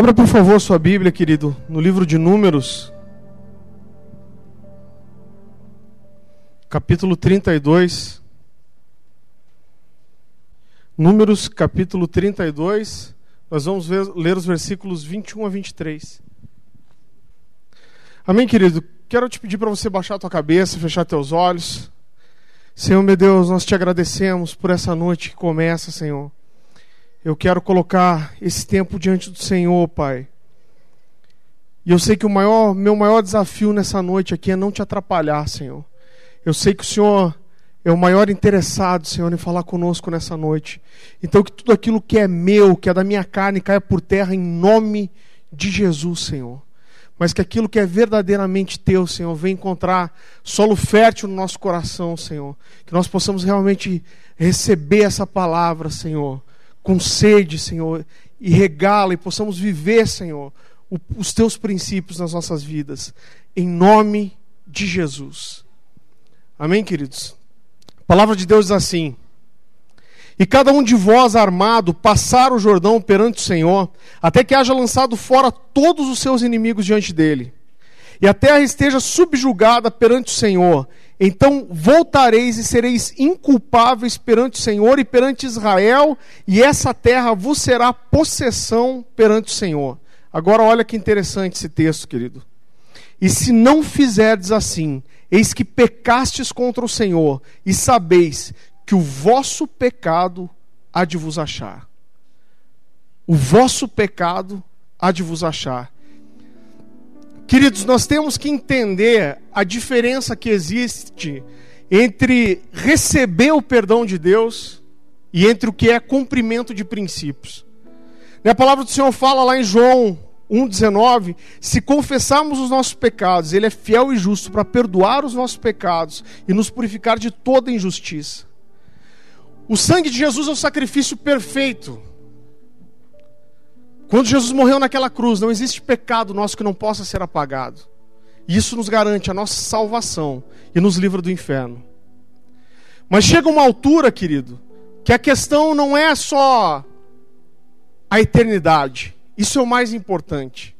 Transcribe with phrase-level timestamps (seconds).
[0.00, 2.90] Abra, por favor, sua Bíblia, querido, no livro de Números,
[6.70, 8.22] capítulo 32.
[10.96, 13.14] Números, capítulo 32.
[13.50, 16.22] Nós vamos ver, ler os versículos 21 a 23.
[18.26, 18.82] Amém, querido?
[19.06, 21.92] Quero te pedir para você baixar a tua cabeça, fechar teus olhos.
[22.74, 26.32] Senhor, meu Deus, nós te agradecemos por essa noite que começa, Senhor.
[27.22, 30.26] Eu quero colocar esse tempo diante do Senhor, Pai.
[31.84, 34.80] E eu sei que o maior, meu maior desafio nessa noite aqui é não te
[34.80, 35.84] atrapalhar, Senhor.
[36.46, 37.38] Eu sei que o Senhor
[37.84, 40.80] é o maior interessado, Senhor, em falar conosco nessa noite.
[41.22, 44.34] Então que tudo aquilo que é meu, que é da minha carne, caia por terra
[44.34, 45.10] em nome
[45.52, 46.62] de Jesus, Senhor.
[47.18, 50.10] Mas que aquilo que é verdadeiramente teu, Senhor, venha encontrar
[50.42, 52.56] solo fértil no nosso coração, Senhor.
[52.86, 54.02] Que nós possamos realmente
[54.36, 56.42] receber essa palavra, Senhor
[56.82, 58.06] com sede, Senhor,
[58.40, 60.52] e regala e possamos viver, Senhor,
[61.16, 63.14] os teus princípios nas nossas vidas,
[63.54, 64.36] em nome
[64.66, 65.64] de Jesus.
[66.58, 67.36] Amém, queridos?
[67.98, 69.16] A palavra de Deus diz assim:
[70.38, 74.72] E cada um de vós armado passar o Jordão perante o Senhor, até que haja
[74.72, 77.52] lançado fora todos os seus inimigos diante dele,
[78.20, 80.88] e a terra esteja subjugada perante o Senhor,
[81.20, 86.16] então voltareis e sereis inculpáveis perante o Senhor e perante Israel,
[86.48, 89.98] e essa terra vos será possessão perante o Senhor.
[90.32, 92.42] Agora olha que interessante esse texto, querido.
[93.20, 98.54] E se não fizerdes assim, eis que pecastes contra o Senhor, e sabeis
[98.86, 100.48] que o vosso pecado
[100.90, 101.86] há de vos achar.
[103.26, 104.64] O vosso pecado
[104.98, 105.92] há de vos achar.
[107.50, 111.42] Queridos, nós temos que entender a diferença que existe
[111.90, 114.80] entre receber o perdão de Deus
[115.32, 117.66] e entre o que é cumprimento de princípios.
[118.44, 120.16] A palavra do Senhor fala lá em João
[120.48, 125.56] 1,19: se confessarmos os nossos pecados, Ele é fiel e justo para perdoar os nossos
[125.56, 128.46] pecados e nos purificar de toda injustiça.
[129.68, 132.00] O sangue de Jesus é o sacrifício perfeito
[134.10, 137.82] quando Jesus morreu naquela cruz, não existe pecado nosso que não possa ser apagado.
[138.48, 140.42] Isso nos garante a nossa salvação
[140.74, 141.80] e nos livra do inferno.
[143.08, 144.58] Mas chega uma altura, querido,
[145.04, 146.84] que a questão não é só
[148.10, 149.16] a eternidade.
[149.38, 150.76] Isso é o mais importante.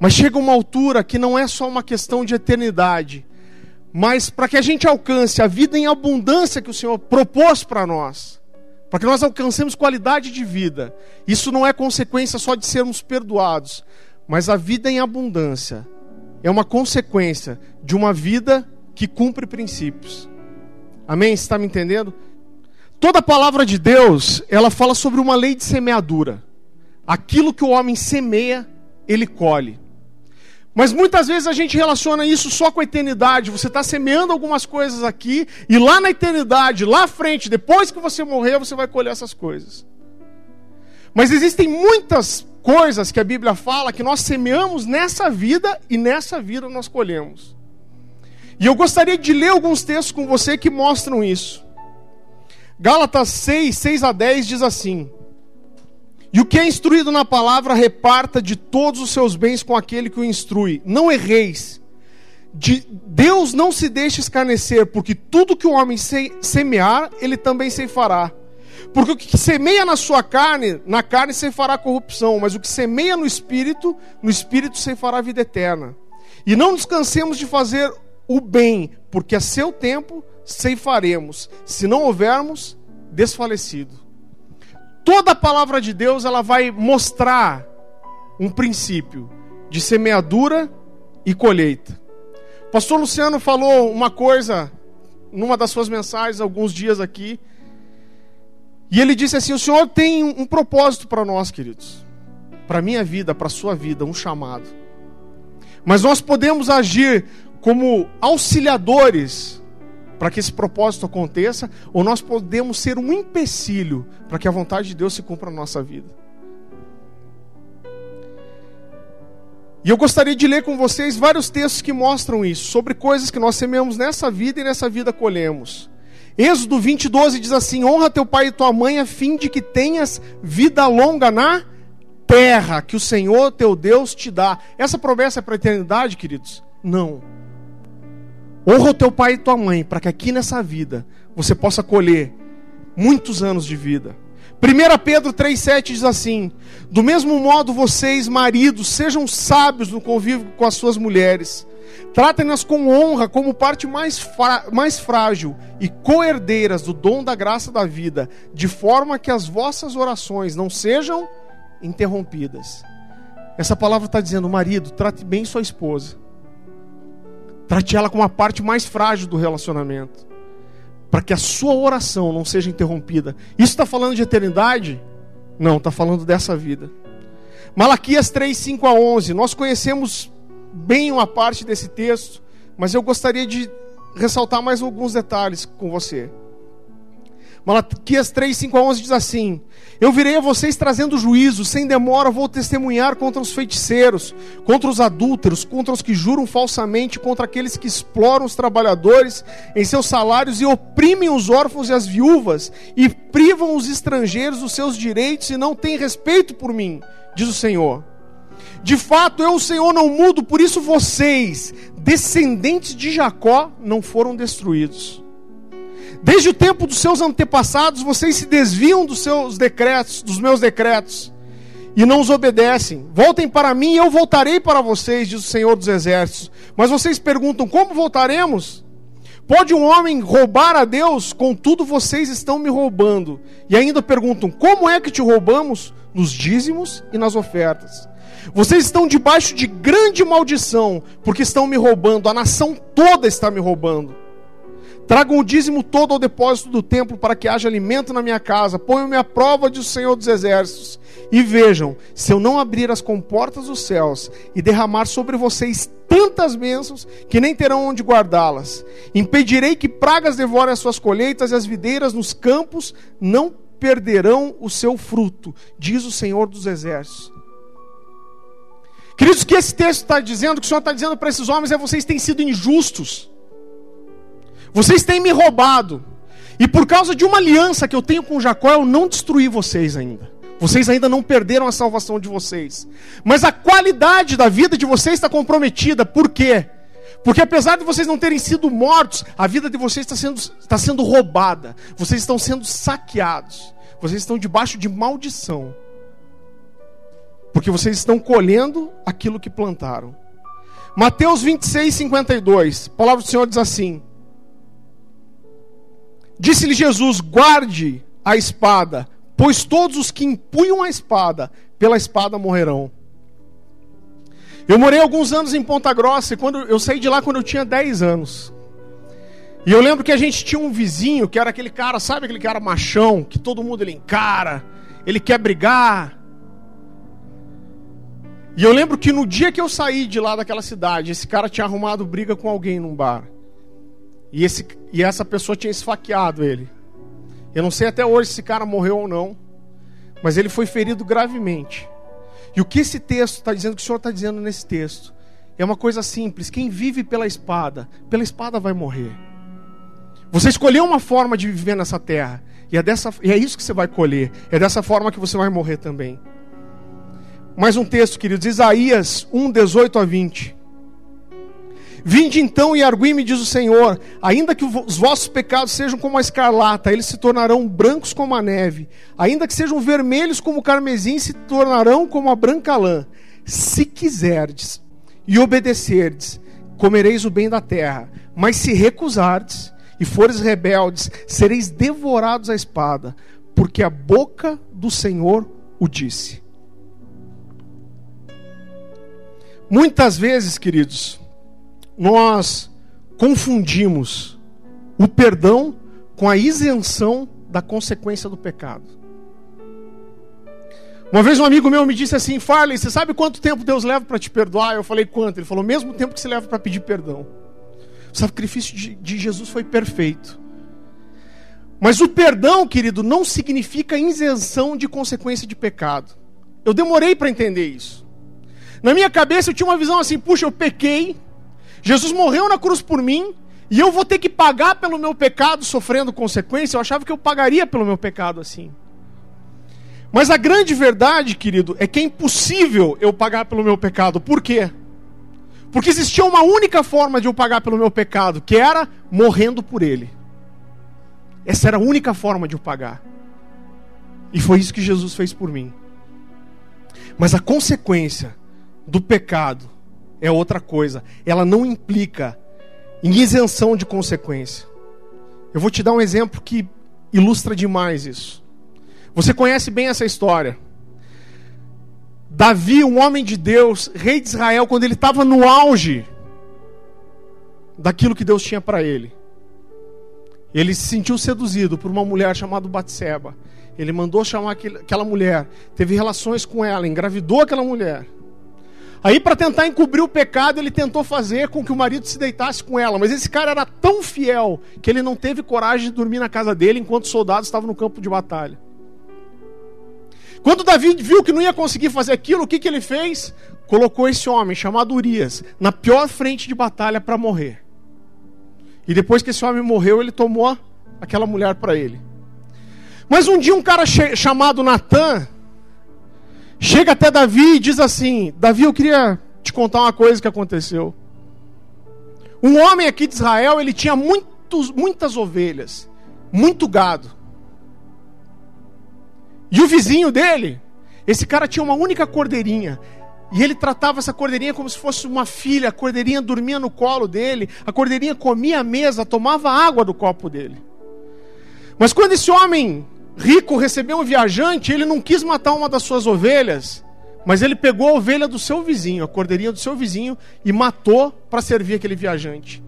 [0.00, 3.24] Mas chega uma altura que não é só uma questão de eternidade,
[3.92, 7.86] mas para que a gente alcance a vida em abundância que o Senhor propôs para
[7.86, 8.37] nós
[8.90, 10.94] para que nós alcancemos qualidade de vida.
[11.26, 13.84] Isso não é consequência só de sermos perdoados,
[14.26, 15.86] mas a vida em abundância
[16.42, 20.28] é uma consequência de uma vida que cumpre princípios.
[21.06, 21.36] Amém?
[21.36, 22.12] Você está me entendendo?
[23.00, 26.42] Toda a palavra de Deus, ela fala sobre uma lei de semeadura.
[27.06, 28.68] Aquilo que o homem semeia,
[29.06, 29.78] ele colhe.
[30.78, 33.50] Mas muitas vezes a gente relaciona isso só com a eternidade.
[33.50, 37.98] Você está semeando algumas coisas aqui, e lá na eternidade, lá à frente, depois que
[37.98, 39.84] você morrer, você vai colher essas coisas.
[41.12, 46.40] Mas existem muitas coisas que a Bíblia fala que nós semeamos nessa vida e nessa
[46.40, 47.56] vida nós colhemos.
[48.60, 51.66] E eu gostaria de ler alguns textos com você que mostram isso.
[52.78, 55.10] Gálatas 6, 6 a 10 diz assim:
[56.32, 60.10] e o que é instruído na palavra, reparta de todos os seus bens com aquele
[60.10, 60.82] que o instrui.
[60.84, 61.80] Não erreis.
[62.52, 68.32] De Deus não se deixe escarnecer, porque tudo que o homem semear, ele também ceifará.
[68.92, 73.16] Porque o que semeia na sua carne, na carne ceifará corrupção, mas o que semeia
[73.16, 75.96] no espírito, no espírito ceifará vida eterna.
[76.46, 77.92] E não descansemos de fazer
[78.26, 82.78] o bem, porque a seu tempo ceifaremos, se não houvermos
[83.12, 84.07] desfalecido
[85.08, 87.66] toda a palavra de Deus ela vai mostrar
[88.38, 89.30] um princípio
[89.70, 90.70] de semeadura
[91.24, 91.98] e colheita.
[92.66, 94.70] O pastor Luciano falou uma coisa
[95.32, 97.40] numa das suas mensagens alguns dias aqui.
[98.90, 102.04] E ele disse assim: "O Senhor tem um propósito para nós, queridos.
[102.66, 104.68] Para minha vida, para sua vida, um chamado.
[105.86, 107.24] Mas nós podemos agir
[107.62, 109.62] como auxiliadores
[110.18, 114.88] para que esse propósito aconteça, ou nós podemos ser um empecilho para que a vontade
[114.88, 116.08] de Deus se cumpra na nossa vida.
[119.84, 123.38] E eu gostaria de ler com vocês vários textos que mostram isso, sobre coisas que
[123.38, 125.88] nós semeamos nessa vida e nessa vida colhemos.
[126.36, 129.62] Êxodo 20, 12 diz assim: Honra teu pai e tua mãe, a fim de que
[129.62, 131.64] tenhas vida longa na
[132.26, 134.58] terra que o Senhor teu Deus te dá.
[134.76, 136.62] Essa promessa é para a eternidade, queridos?
[136.82, 137.37] Não.
[138.68, 142.34] Honra o teu pai e tua mãe, para que aqui nessa vida você possa colher
[142.94, 144.14] muitos anos de vida.
[144.62, 146.52] 1 Pedro 3,7 diz assim:
[146.90, 151.66] Do mesmo modo, vocês, maridos, sejam sábios no convívio com as suas mulheres.
[152.12, 154.28] Tratem-nas com honra, como parte mais,
[154.70, 159.96] mais frágil e coerdeiras do dom da graça da vida, de forma que as vossas
[159.96, 161.26] orações não sejam
[161.80, 162.82] interrompidas.
[163.56, 166.27] Essa palavra está dizendo, marido, trate bem sua esposa.
[167.68, 170.26] Trate ela como a parte mais frágil do relacionamento
[171.10, 173.34] para que a sua oração não seja interrompida.
[173.58, 175.00] Isso está falando de eternidade?
[175.58, 176.90] Não, está falando dessa vida.
[177.74, 179.34] Malaquias 3, 5 a 11.
[179.34, 180.30] Nós conhecemos
[180.72, 182.42] bem uma parte desse texto,
[182.76, 183.70] mas eu gostaria de
[184.14, 186.30] ressaltar mais alguns detalhes com você.
[187.64, 189.60] Malaquias 3, 5 a 11 diz assim:
[190.00, 194.34] Eu virei a vocês trazendo juízo, sem demora vou testemunhar contra os feiticeiros,
[194.64, 199.44] contra os adúlteros, contra os que juram falsamente, contra aqueles que exploram os trabalhadores
[199.76, 204.72] em seus salários e oprimem os órfãos e as viúvas, e privam os estrangeiros dos
[204.72, 207.00] seus direitos e não têm respeito por mim,
[207.36, 208.04] diz o Senhor.
[208.82, 214.34] De fato, eu, o Senhor, não mudo, por isso vocês, descendentes de Jacó, não foram
[214.34, 215.22] destruídos.
[216.22, 221.32] Desde o tempo dos seus antepassados, vocês se desviam dos seus decretos, dos meus decretos,
[221.96, 223.06] e não os obedecem.
[223.14, 226.50] Voltem para mim e eu voltarei para vocês, diz o Senhor dos Exércitos.
[226.76, 228.84] Mas vocês perguntam: como voltaremos?
[229.46, 231.32] Pode um homem roubar a Deus?
[231.32, 233.40] Contudo, vocês estão me roubando.
[233.68, 235.94] E ainda perguntam: como é que te roubamos?
[236.12, 238.08] Nos dízimos e nas ofertas.
[238.54, 243.60] Vocês estão debaixo de grande maldição, porque estão me roubando, a nação toda está me
[243.60, 244.27] roubando.
[245.08, 248.78] Tragam o dízimo todo ao depósito do templo para que haja alimento na minha casa.
[248.78, 251.00] Ponham-me à prova, diz o Senhor dos Exércitos.
[251.32, 256.54] E vejam, se eu não abrir as comportas dos céus e derramar sobre vocês tantas
[256.54, 258.84] bênçãos que nem terão onde guardá-las.
[259.14, 263.50] Impedirei que pragas devorem as suas colheitas e as videiras nos campos não
[263.80, 267.32] perderão o seu fruto, diz o Senhor dos Exércitos.
[269.16, 271.48] Queridos, o que esse texto está dizendo, o que o Senhor está dizendo para esses
[271.48, 273.30] homens é vocês têm sido injustos.
[274.72, 276.04] Vocês têm me roubado.
[276.58, 279.96] E por causa de uma aliança que eu tenho com Jacó, eu não destruí vocês
[279.96, 280.30] ainda.
[280.58, 282.88] Vocês ainda não perderam a salvação de vocês.
[283.24, 286.04] Mas a qualidade da vida de vocês está comprometida.
[286.04, 286.66] Por quê?
[287.22, 290.76] Porque apesar de vocês não terem sido mortos, a vida de vocês está sendo, está
[290.76, 291.76] sendo roubada.
[291.96, 293.72] Vocês estão sendo saqueados.
[294.00, 295.74] Vocês estão debaixo de maldição.
[297.52, 300.14] Porque vocês estão colhendo aquilo que plantaram.
[300.96, 302.90] Mateus 26, 52.
[302.92, 304.02] A palavra do Senhor diz assim:
[306.38, 312.90] Disse-lhe Jesus: Guarde a espada, pois todos os que empunham a espada, pela espada morrerão.
[314.66, 317.42] Eu morei alguns anos em Ponta Grossa e quando eu saí de lá quando eu
[317.42, 318.52] tinha 10 anos.
[319.64, 322.38] E eu lembro que a gente tinha um vizinho que era aquele cara, sabe aquele
[322.38, 324.64] cara machão, que todo mundo ele encara,
[325.06, 326.18] ele quer brigar.
[328.56, 331.48] E eu lembro que no dia que eu saí de lá daquela cidade, esse cara
[331.48, 333.24] tinha arrumado briga com alguém num bar.
[334.32, 336.68] E, esse, e essa pessoa tinha esfaqueado ele.
[337.54, 339.36] Eu não sei até hoje se esse cara morreu ou não,
[340.22, 341.88] mas ele foi ferido gravemente.
[342.54, 345.14] E o que esse texto está dizendo, o que o Senhor está dizendo nesse texto,
[345.56, 349.12] é uma coisa simples: quem vive pela espada, pela espada vai morrer.
[350.30, 353.62] Você escolheu uma forma de viver nessa terra, e é, dessa, e é isso que
[353.62, 356.20] você vai colher, é dessa forma que você vai morrer também.
[357.56, 360.57] Mais um texto, queridos, Isaías 1, 18 a 20.
[362.04, 366.20] Vinde então e argui-me, diz o Senhor, ainda que os vossos pecados sejam como a
[366.20, 371.18] escarlata, eles se tornarão brancos como a neve, ainda que sejam vermelhos como o carmesim,
[371.18, 373.06] se tornarão como a branca lã.
[373.44, 374.80] Se quiserdes
[375.26, 376.40] e obedecerdes,
[376.76, 383.16] comereis o bem da terra, mas se recusardes e fores rebeldes, sereis devorados à espada,
[383.54, 385.46] porque a boca do Senhor
[385.78, 386.42] o disse.
[389.68, 391.20] Muitas vezes, queridos,
[391.98, 392.70] nós
[393.18, 394.38] confundimos
[394.96, 395.76] o perdão
[396.16, 398.84] com a isenção da consequência do pecado.
[401.10, 404.04] Uma vez um amigo meu me disse assim: Farley, você sabe quanto tempo Deus leva
[404.04, 404.74] para te perdoar?
[404.74, 405.38] Eu falei: quanto?
[405.38, 407.26] Ele falou: mesmo tempo que você leva para pedir perdão.
[408.12, 410.38] O sacrifício de, de Jesus foi perfeito.
[411.80, 416.12] Mas o perdão, querido, não significa isenção de consequência de pecado.
[416.64, 418.06] Eu demorei para entender isso.
[418.82, 421.16] Na minha cabeça eu tinha uma visão assim: puxa, eu pequei,
[421.82, 423.34] Jesus morreu na cruz por mim
[423.70, 426.76] e eu vou ter que pagar pelo meu pecado sofrendo consequência.
[426.76, 428.70] Eu achava que eu pagaria pelo meu pecado assim.
[430.10, 434.20] Mas a grande verdade, querido, é que é impossível eu pagar pelo meu pecado.
[434.20, 434.70] Por quê?
[435.70, 439.82] Porque existia uma única forma de eu pagar pelo meu pecado, que era morrendo por
[439.82, 440.10] ele.
[441.44, 443.02] Essa era a única forma de eu pagar.
[444.32, 445.72] E foi isso que Jesus fez por mim.
[447.18, 448.34] Mas a consequência
[448.86, 449.68] do pecado
[450.20, 451.02] é outra coisa.
[451.24, 452.38] Ela não implica
[453.02, 454.66] em isenção de consequência.
[455.52, 456.68] Eu vou te dar um exemplo que
[457.12, 458.44] ilustra demais isso.
[459.14, 460.58] Você conhece bem essa história.
[462.30, 466.04] Davi, um homem de Deus, rei de Israel, quando ele estava no auge
[467.76, 469.12] daquilo que Deus tinha para ele,
[470.52, 473.34] ele se sentiu seduzido por uma mulher chamada Batseba.
[473.78, 478.06] Ele mandou chamar aquela mulher, teve relações com ela, engravidou aquela mulher.
[479.02, 482.62] Aí, para tentar encobrir o pecado, ele tentou fazer com que o marido se deitasse
[482.64, 482.98] com ela.
[482.98, 486.54] Mas esse cara era tão fiel que ele não teve coragem de dormir na casa
[486.54, 488.58] dele enquanto os soldados estavam no campo de batalha.
[490.42, 493.34] Quando Davi viu que não ia conseguir fazer aquilo, o que, que ele fez?
[493.66, 497.62] Colocou esse homem, chamado Urias, na pior frente de batalha para morrer.
[498.86, 500.56] E depois que esse homem morreu, ele tomou
[501.00, 502.00] aquela mulher para ele.
[503.08, 505.26] Mas um dia um cara chamado Natan
[506.58, 510.94] chega até Davi e diz assim: Davi, eu queria te contar uma coisa que aconteceu.
[512.42, 515.88] Um homem aqui de Israel, ele tinha muitos, muitas ovelhas,
[516.32, 517.10] muito gado.
[519.50, 520.60] E o vizinho dele,
[521.06, 522.78] esse cara tinha uma única cordeirinha.
[523.32, 525.68] E ele tratava essa cordeirinha como se fosse uma filha.
[525.68, 530.30] A cordeirinha dormia no colo dele, a cordeirinha comia a mesa, tomava água do copo
[530.30, 530.56] dele.
[531.78, 532.86] Mas quando esse homem
[533.18, 536.84] rico recebeu um viajante, ele não quis matar uma das suas ovelhas,
[537.26, 541.10] mas ele pegou a ovelha do seu vizinho, a cordeirinha do seu vizinho, e matou
[541.28, 542.62] para servir aquele viajante.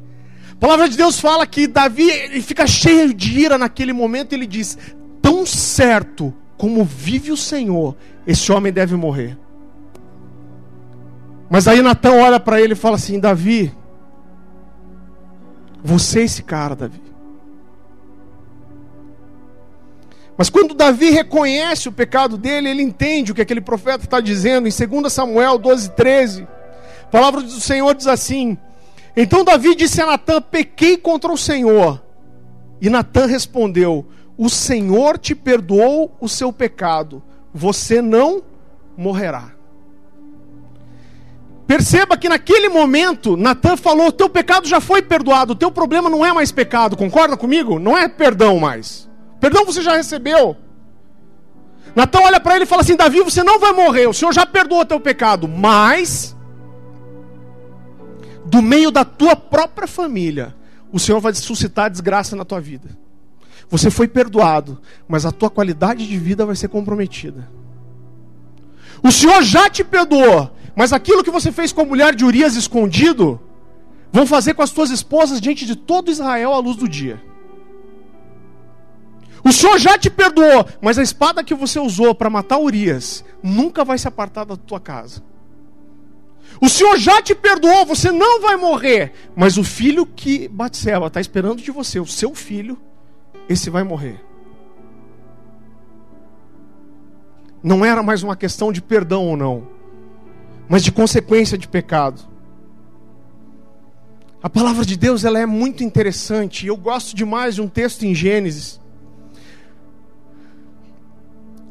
[0.53, 4.47] A palavra de Deus fala que Davi ele fica cheio de ira naquele momento, ele
[4.47, 4.77] diz:
[5.23, 9.39] Tão certo como vive o Senhor, esse homem deve morrer.
[11.49, 13.75] Mas aí Natan olha para ele e fala assim: Davi,
[15.83, 17.10] você é esse cara, Davi.
[20.41, 24.67] Mas quando Davi reconhece o pecado dele, ele entende o que aquele profeta está dizendo.
[24.67, 26.49] Em 2 Samuel 12, 13,
[27.03, 28.57] a palavra do Senhor diz assim:
[29.15, 32.03] Então Davi disse a Natã: Pequei contra o Senhor.
[32.81, 38.43] E Natã respondeu: O Senhor te perdoou o seu pecado, você não
[38.97, 39.53] morrerá.
[41.67, 46.33] Perceba que naquele momento, Natan falou: Teu pecado já foi perdoado, teu problema não é
[46.33, 47.79] mais pecado, concorda comigo?
[47.79, 49.10] Não é perdão mais.
[49.41, 50.57] Perdão você já recebeu.
[51.95, 54.47] Natan olha para ele e fala assim: Davi, você não vai morrer, o Senhor já
[54.47, 56.37] perdoou teu pecado, mas
[58.45, 60.55] do meio da tua própria família,
[60.93, 62.89] o Senhor vai suscitar desgraça na tua vida.
[63.69, 67.49] Você foi perdoado, mas a tua qualidade de vida vai ser comprometida.
[69.03, 72.57] O Senhor já te perdoou, mas aquilo que você fez com a mulher de Urias
[72.57, 73.41] escondido,
[74.13, 77.23] vão fazer com as tuas esposas diante de todo Israel à luz do dia.
[79.45, 83.85] O Senhor já te perdoou, mas a espada que você usou para matar Urias nunca
[83.85, 85.23] vai se apartar da tua casa.
[86.61, 91.21] O Senhor já te perdoou, você não vai morrer, mas o filho que Batseba está
[91.21, 92.79] esperando de você, o seu filho,
[93.49, 94.23] esse vai morrer.
[97.63, 99.69] Não era mais uma questão de perdão ou não,
[100.69, 102.23] mas de consequência de pecado.
[104.43, 106.67] A palavra de Deus ela é muito interessante.
[106.67, 108.80] Eu gosto demais de um texto em Gênesis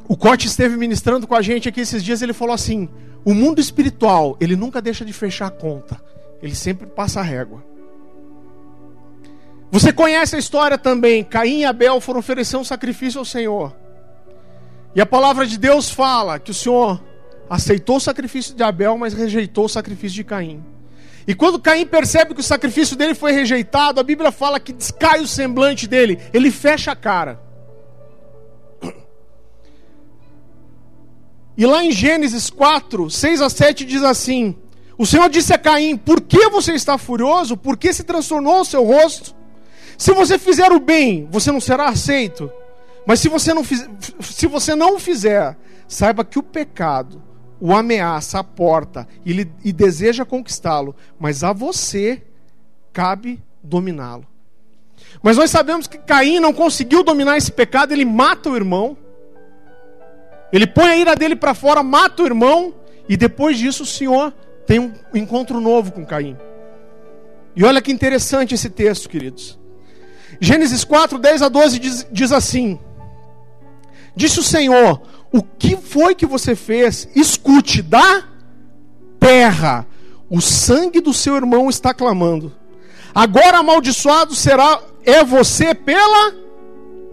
[0.10, 2.90] o Cote esteve ministrando com a gente aqui esses dias, ele falou assim:
[3.24, 6.02] o mundo espiritual, ele nunca deixa de fechar a conta,
[6.42, 7.64] ele sempre passa a régua.
[9.72, 13.76] Você conhece a história também, Caim e Abel foram oferecer um sacrifício ao Senhor.
[14.96, 17.00] E a palavra de Deus fala que o Senhor
[17.48, 20.66] aceitou o sacrifício de Abel, mas rejeitou o sacrifício de Caim.
[21.28, 25.22] E quando Caim percebe que o sacrifício dele foi rejeitado, a Bíblia fala que descai
[25.22, 27.49] o semblante dele, ele fecha a cara.
[31.60, 34.56] E lá em Gênesis 4, 6 a 7 diz assim:
[34.98, 37.58] O Senhor disse a Caim: Por que você está furioso?
[37.58, 39.36] Por que se transtornou o seu rosto?
[39.98, 42.50] Se você fizer o bem, você não será aceito.
[43.06, 43.86] Mas se você não, fiz,
[44.22, 47.22] se você não o fizer, saiba que o pecado
[47.60, 52.24] o ameaça, a porta e, lhe, e deseja conquistá-lo, mas a você
[52.94, 54.26] cabe dominá-lo.
[55.22, 58.98] Mas nós sabemos que Caim não conseguiu dominar esse pecado, ele mata o irmão.
[60.52, 62.74] Ele põe a ira dele para fora, mata o irmão,
[63.08, 64.34] e depois disso o Senhor
[64.66, 66.38] tem um encontro novo com Caim.
[67.56, 69.60] E olha que interessante esse texto, queridos.
[70.40, 72.80] Gênesis 4, 10 a 12 diz, diz assim:
[74.16, 75.02] Disse o Senhor:
[75.32, 77.10] O que foi que você fez?
[77.16, 78.24] Escute, da
[79.20, 79.86] terra,
[80.30, 82.54] o sangue do seu irmão está clamando.
[83.14, 86.34] Agora amaldiçoado será é você pela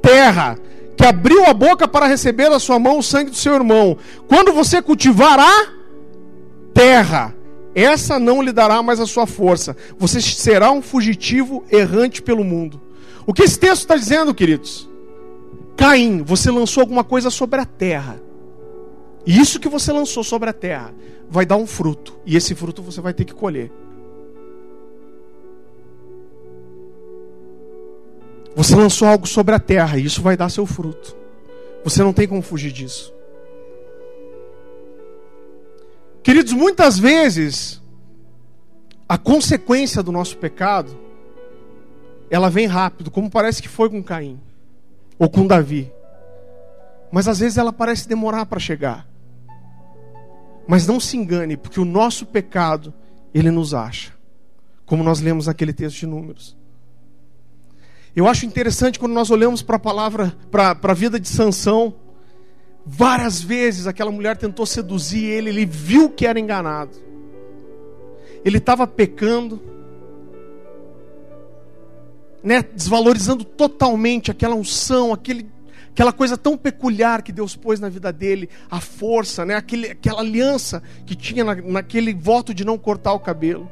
[0.03, 0.59] terra
[0.97, 3.99] que abriu a boca para receber da sua mão o sangue do seu irmão.
[4.27, 5.69] Quando você cultivar a
[6.73, 7.35] terra,
[7.75, 9.77] essa não lhe dará mais a sua força.
[9.99, 12.81] Você será um fugitivo errante pelo mundo.
[13.27, 14.89] O que esse texto está dizendo, queridos?
[15.77, 18.19] Caim, você lançou alguma coisa sobre a terra.
[19.27, 20.95] E isso que você lançou sobre a terra
[21.29, 22.19] vai dar um fruto.
[22.25, 23.71] E esse fruto você vai ter que colher.
[28.57, 31.15] Você lançou algo sobre a terra e isso vai dar seu fruto.
[31.85, 33.13] Você não tem como fugir disso.
[36.23, 37.83] Queridos, muitas vezes
[39.07, 40.99] a consequência do nosso pecado
[42.31, 44.41] ela vem rápido, como parece que foi com Caim
[45.19, 45.93] ou com Davi.
[47.13, 49.07] Mas às vezes ela parece demorar para chegar.
[50.67, 52.93] Mas não se engane, porque o nosso pecado
[53.35, 54.13] ele nos acha.
[54.87, 56.57] Como nós lemos naquele texto de Números.
[58.17, 61.95] Eu acho interessante quando nós olhamos para a palavra, para a vida de Sansão.
[62.85, 66.97] Várias vezes aquela mulher tentou seduzir ele, ele viu que era enganado.
[68.43, 69.61] Ele estava pecando,
[72.43, 75.51] né, desvalorizando totalmente aquela unção, aquele,
[75.91, 80.21] aquela coisa tão peculiar que Deus pôs na vida dele, a força, né, aquele, aquela
[80.21, 83.69] aliança que tinha na, naquele voto de não cortar o cabelo.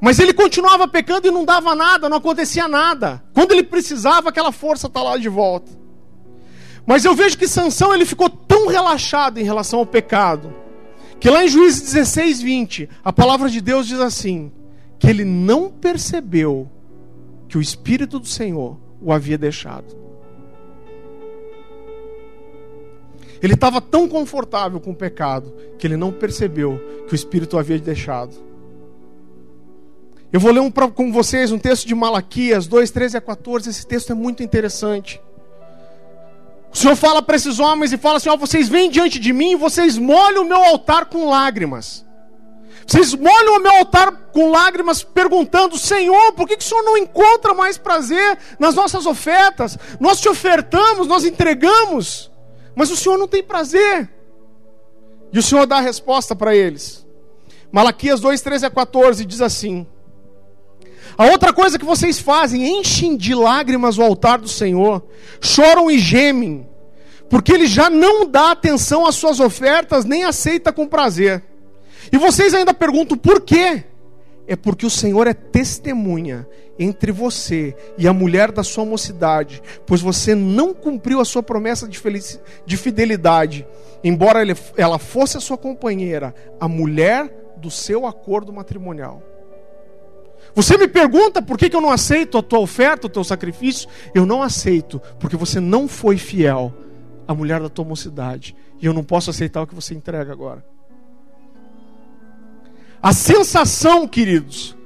[0.00, 3.22] Mas ele continuava pecando e não dava nada, não acontecia nada.
[3.34, 5.72] Quando ele precisava, aquela força está lá de volta.
[6.86, 10.54] Mas eu vejo que Sansão ele ficou tão relaxado em relação ao pecado,
[11.20, 14.52] que lá em Juízes 16, 20, a palavra de Deus diz assim:
[14.98, 16.68] que ele não percebeu
[17.48, 19.96] que o Espírito do Senhor o havia deixado.
[23.40, 27.58] Ele estava tão confortável com o pecado que ele não percebeu que o Espírito o
[27.58, 28.47] havia deixado.
[30.30, 33.70] Eu vou ler um, com vocês um texto de Malaquias 2, 13 a 14.
[33.70, 35.20] Esse texto é muito interessante.
[36.70, 39.52] O Senhor fala para esses homens e fala assim: ó, vocês vêm diante de mim
[39.52, 42.06] e vocês molham o meu altar com lágrimas.
[42.86, 46.98] Vocês molham o meu altar com lágrimas, perguntando: Senhor, por que, que o Senhor não
[46.98, 49.78] encontra mais prazer nas nossas ofertas?
[49.98, 52.30] Nós te ofertamos, nós entregamos,
[52.74, 54.10] mas o Senhor não tem prazer.
[55.32, 57.06] E o Senhor dá a resposta para eles.
[57.72, 59.86] Malaquias 2, 13 a 14 diz assim:
[61.18, 65.04] a outra coisa que vocês fazem, enchem de lágrimas o altar do Senhor,
[65.40, 66.64] choram e gemem,
[67.28, 71.42] porque Ele já não dá atenção às suas ofertas, nem aceita com prazer.
[72.12, 73.82] E vocês ainda perguntam por quê?
[74.46, 76.46] É porque o Senhor é testemunha
[76.78, 81.88] entre você e a mulher da sua mocidade, pois você não cumpriu a sua promessa
[81.88, 83.66] de fidelidade,
[84.04, 84.40] embora
[84.76, 89.20] ela fosse a sua companheira, a mulher do seu acordo matrimonial.
[90.58, 93.88] Você me pergunta por que, eu não aceito a tua oferta, o teu sacrifício?
[94.12, 96.74] Eu não aceito, porque você não foi fiel
[97.28, 98.56] à mulher da tua mocidade.
[98.82, 100.66] E eu não posso aceitar o que você entrega agora.
[103.00, 104.76] A sensação, queridos,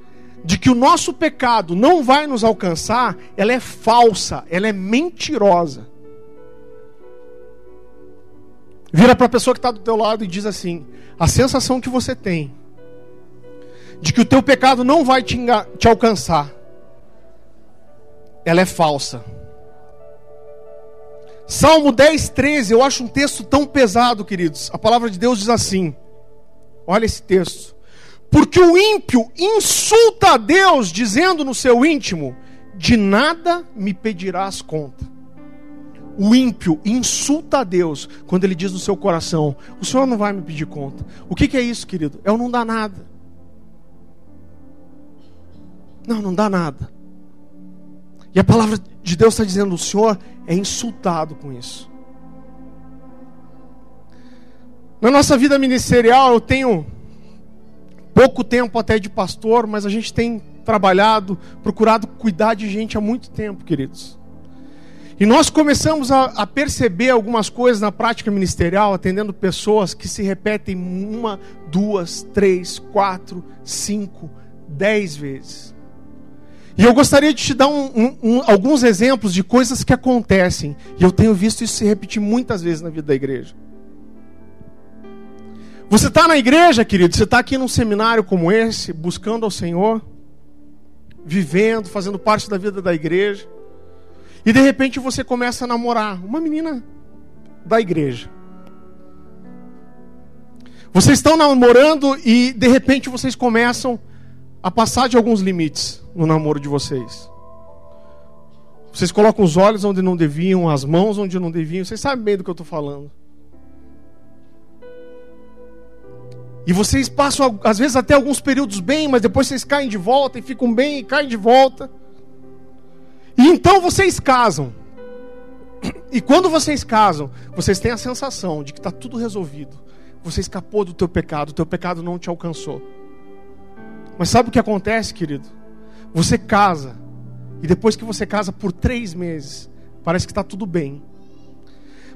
[0.45, 5.87] de que o nosso pecado não vai nos alcançar, ela é falsa, ela é mentirosa.
[8.93, 10.85] Vira para a pessoa que está do teu lado e diz assim:
[11.17, 12.53] a sensação que você tem
[14.01, 15.37] de que o teu pecado não vai te,
[15.77, 16.51] te alcançar,
[18.45, 19.23] ela é falsa.
[21.47, 24.69] Salmo 10, 13, eu acho um texto tão pesado, queridos.
[24.73, 25.95] A palavra de Deus diz assim:
[26.87, 27.73] olha esse texto.
[28.29, 32.35] Porque o ímpio insulta a Deus, dizendo no seu íntimo:
[32.75, 35.05] De nada me pedirás conta.
[36.17, 40.33] O ímpio insulta a Deus quando ele diz no seu coração: O Senhor não vai
[40.33, 41.05] me pedir conta.
[41.29, 42.19] O que, que é isso, querido?
[42.23, 43.12] É o não dá nada.
[46.07, 46.89] Não, não dá nada.
[48.33, 51.89] E a palavra de Deus está dizendo: o Senhor é insultado com isso.
[55.01, 56.85] Na nossa vida ministerial, eu tenho
[58.13, 63.01] pouco tempo até de pastor, mas a gente tem trabalhado, procurado cuidar de gente há
[63.01, 64.17] muito tempo, queridos.
[65.19, 70.23] E nós começamos a, a, perceber algumas coisas na prática ministerial, atendendo pessoas que se
[70.23, 71.39] repetem uma,
[71.69, 74.29] duas, três, quatro, cinco,
[74.67, 75.72] dez vezes.
[76.77, 80.75] E eu gostaria de te dar um, um, um, alguns exemplos de coisas que acontecem.
[80.97, 83.53] E eu tenho visto isso se repetir muitas vezes na vida da igreja.
[85.89, 90.03] Você está na igreja, querido, você está aqui num seminário como esse, buscando ao Senhor,
[91.23, 93.47] vivendo, fazendo parte da vida da igreja.
[94.43, 96.83] E de repente você começa a namorar uma menina
[97.63, 98.27] da igreja.
[100.91, 103.99] Vocês estão namorando e de repente vocês começam
[104.61, 107.29] a passar de alguns limites no namoro de vocês.
[108.91, 111.83] Vocês colocam os olhos onde não deviam, as mãos onde não deviam.
[111.83, 113.11] Vocês sabem bem do que eu estou falando.
[116.65, 120.39] E vocês passam, às vezes, até alguns períodos bem, mas depois vocês caem de volta
[120.39, 121.89] e ficam bem e caem de volta.
[123.37, 124.73] E então vocês casam.
[126.11, 129.77] E quando vocês casam, vocês têm a sensação de que está tudo resolvido.
[130.23, 132.81] Você escapou do teu pecado, o teu pecado não te alcançou.
[134.17, 135.62] Mas sabe o que acontece, querido?
[136.13, 136.95] Você casa,
[137.61, 139.69] e depois que você casa por três meses,
[140.03, 141.01] parece que está tudo bem.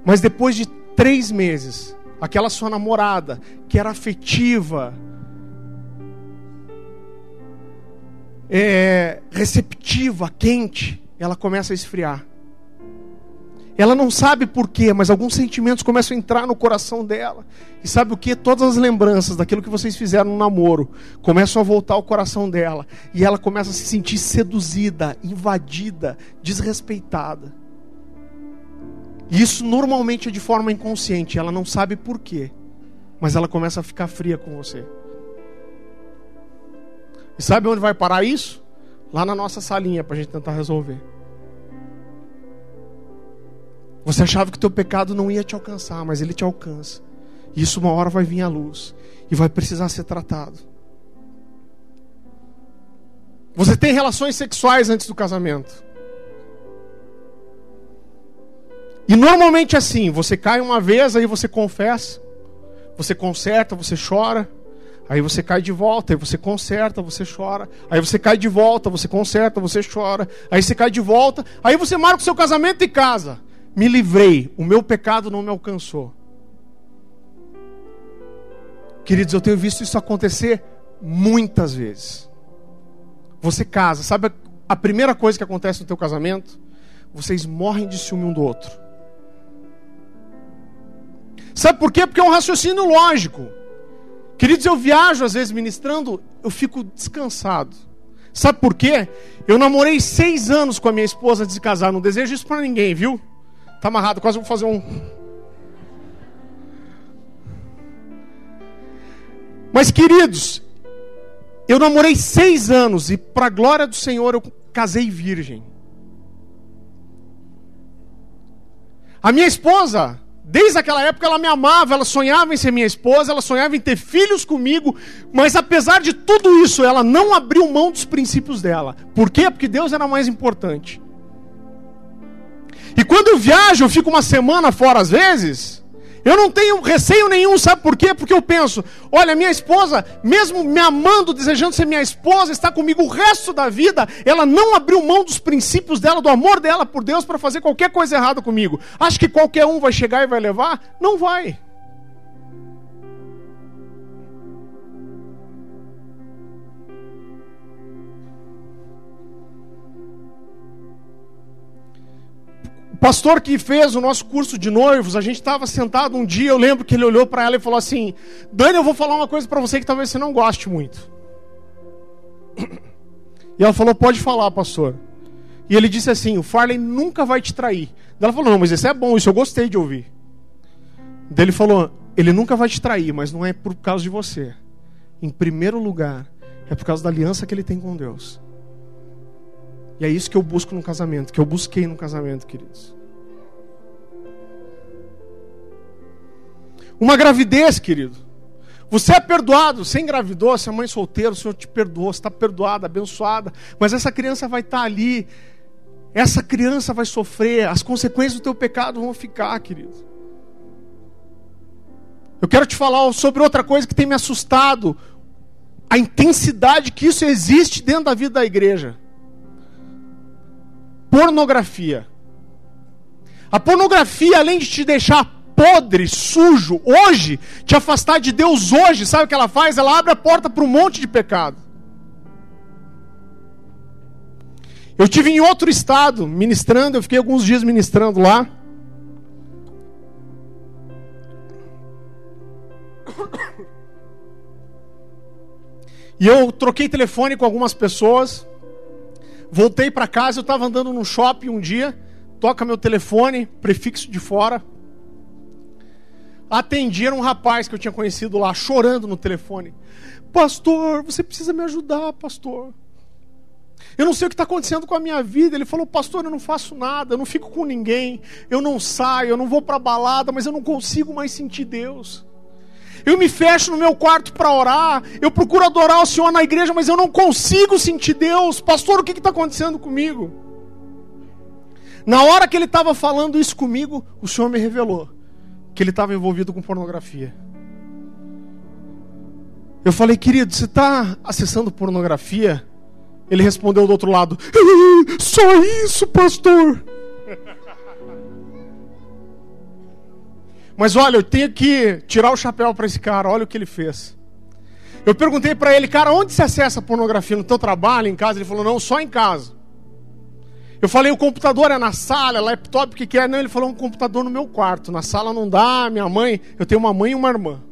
[0.05, 4.93] Mas depois de três meses, aquela sua namorada, que era afetiva,
[8.49, 12.25] é, receptiva, quente, ela começa a esfriar.
[13.77, 17.45] Ela não sabe porquê, mas alguns sentimentos começam a entrar no coração dela.
[17.83, 18.35] E sabe o que?
[18.35, 20.89] Todas as lembranças daquilo que vocês fizeram no namoro
[21.21, 22.87] começam a voltar ao coração dela.
[23.13, 27.53] E ela começa a se sentir seduzida, invadida, desrespeitada.
[29.29, 32.49] E isso normalmente é de forma inconsciente, ela não sabe porquê,
[33.19, 34.85] mas ela começa a ficar fria com você.
[37.37, 38.63] E sabe onde vai parar isso?
[39.13, 41.16] Lá na nossa salinha para a gente tentar resolver.
[44.07, 47.01] Você achava que teu pecado não ia te alcançar, mas ele te alcança.
[47.53, 48.95] E isso uma hora vai vir à luz
[49.29, 50.57] e vai precisar ser tratado.
[53.53, 55.83] Você tem relações sexuais antes do casamento.
[59.09, 62.21] E normalmente é assim, você cai uma vez, aí você confessa,
[62.95, 64.49] você conserta, você chora,
[65.09, 68.89] aí você cai de volta, aí você conserta, você chora, aí você cai de volta,
[68.89, 72.85] você conserta, você chora, aí você cai de volta, aí você marca o seu casamento
[72.85, 73.45] e casa.
[73.77, 76.11] Me livrei, o meu pecado não me alcançou.
[79.05, 80.63] Queridos, eu tenho visto isso acontecer
[80.99, 82.27] muitas vezes.
[83.39, 84.31] Você casa, sabe
[84.67, 86.59] a primeira coisa que acontece no teu casamento?
[87.13, 88.71] Vocês morrem de ciúme um do outro.
[91.53, 92.07] Sabe por quê?
[92.07, 93.47] Porque é um raciocínio lógico.
[94.39, 97.77] Queridos, eu viajo às vezes ministrando, eu fico descansado.
[98.33, 99.07] Sabe por quê?
[99.47, 101.93] Eu namorei seis anos com a minha esposa de casar.
[101.93, 103.21] Não desejo isso para ninguém, viu?
[103.81, 104.81] Tá amarrado, quase vou fazer um.
[109.71, 110.63] Mas, queridos,
[111.67, 114.41] eu namorei seis anos e, para a glória do Senhor, eu
[114.73, 115.63] casei virgem.
[119.21, 123.33] A minha esposa, Desde aquela época ela me amava, ela sonhava em ser minha esposa,
[123.33, 124.95] ela sonhava em ter filhos comigo,
[125.33, 128.95] mas apesar de tudo isso, ela não abriu mão dos princípios dela.
[129.13, 129.51] Por quê?
[129.51, 131.01] Porque Deus era mais importante.
[132.95, 135.83] E quando eu viajo, eu fico uma semana fora às vezes,
[136.27, 138.13] eu não tenho receio nenhum, sabe por quê?
[138.13, 143.01] Porque eu penso: olha, minha esposa, mesmo me amando, desejando ser minha esposa, está comigo
[143.01, 147.01] o resto da vida, ela não abriu mão dos princípios dela, do amor dela por
[147.03, 148.77] Deus, para fazer qualquer coisa errada comigo.
[148.99, 150.81] Acho que qualquer um vai chegar e vai levar?
[150.99, 151.57] Não vai.
[162.99, 166.57] Pastor que fez o nosso curso de noivos, a gente estava sentado um dia, eu
[166.57, 168.13] lembro que ele olhou para ela e falou assim:
[168.51, 171.09] Dani, eu vou falar uma coisa para você que talvez você não goste muito.
[173.57, 174.95] E ela falou: Pode falar, pastor.
[175.69, 177.89] E ele disse assim: O Farley nunca vai te trair.
[178.19, 180.11] Ela falou: Não, mas isso é bom, isso eu gostei de ouvir.
[181.29, 184.53] Daí ele falou: Ele nunca vai te trair, mas não é por causa de você.
[185.21, 186.27] Em primeiro lugar,
[186.69, 188.39] é por causa da aliança que ele tem com Deus.
[189.99, 192.95] E é isso que eu busco no casamento, que eu busquei no casamento, queridos.
[196.99, 198.17] Uma gravidez, querido.
[198.89, 202.31] Você é perdoado, você engravidou, você é mãe solteira, o Senhor te perdoou, você está
[202.31, 203.51] perdoada, abençoada.
[203.79, 205.27] Mas essa criança vai estar tá ali,
[206.13, 210.05] essa criança vai sofrer, as consequências do teu pecado vão ficar, querido.
[212.39, 214.95] Eu quero te falar sobre outra coisa que tem me assustado,
[215.89, 218.95] a intensidade que isso existe dentro da vida da igreja
[221.09, 222.07] pornografia.
[223.51, 229.23] A pornografia, além de te deixar podre, sujo, hoje, te afastar de Deus hoje, sabe
[229.23, 229.77] o que ela faz?
[229.77, 231.57] Ela abre a porta para um monte de pecado.
[234.97, 238.49] Eu tive em outro estado ministrando, eu fiquei alguns dias ministrando lá.
[246.19, 248.45] E eu troquei telefone com algumas pessoas.
[249.51, 251.97] Voltei para casa, eu estava andando no shopping um dia,
[252.39, 254.63] toca meu telefone, prefixo de fora.
[256.49, 259.73] Atendi, era um rapaz que eu tinha conhecido lá, chorando no telefone.
[260.31, 262.73] Pastor, você precisa me ajudar, pastor.
[263.97, 265.55] Eu não sei o que está acontecendo com a minha vida.
[265.55, 269.29] Ele falou, pastor, eu não faço nada, eu não fico com ninguém, eu não saio,
[269.29, 272.25] eu não vou para balada, mas eu não consigo mais sentir Deus.
[273.07, 276.73] Eu me fecho no meu quarto para orar, eu procuro adorar o Senhor na igreja,
[276.73, 278.59] mas eu não consigo sentir Deus.
[278.59, 280.29] Pastor, o que está acontecendo comigo?
[282.05, 285.07] Na hora que ele estava falando isso comigo, o Senhor me revelou
[285.73, 287.33] que ele estava envolvido com pornografia.
[289.85, 292.67] Eu falei, querido, você está acessando pornografia?
[293.31, 294.37] Ele respondeu do outro lado:
[295.17, 296.83] Só isso, pastor.
[300.77, 303.27] Mas olha, eu tenho que tirar o chapéu para esse cara.
[303.27, 304.15] Olha o que ele fez.
[305.03, 307.35] Eu perguntei para ele, cara, onde se acessa a pornografia?
[307.35, 308.37] No teu trabalho, em casa?
[308.37, 309.53] Ele falou, não, só em casa.
[310.79, 313.27] Eu falei, o computador é na sala, laptop, o que, que é?
[313.27, 314.91] Não, ele falou, um computador no meu quarto.
[314.91, 317.63] Na sala não dá, minha mãe, eu tenho uma mãe e uma irmã.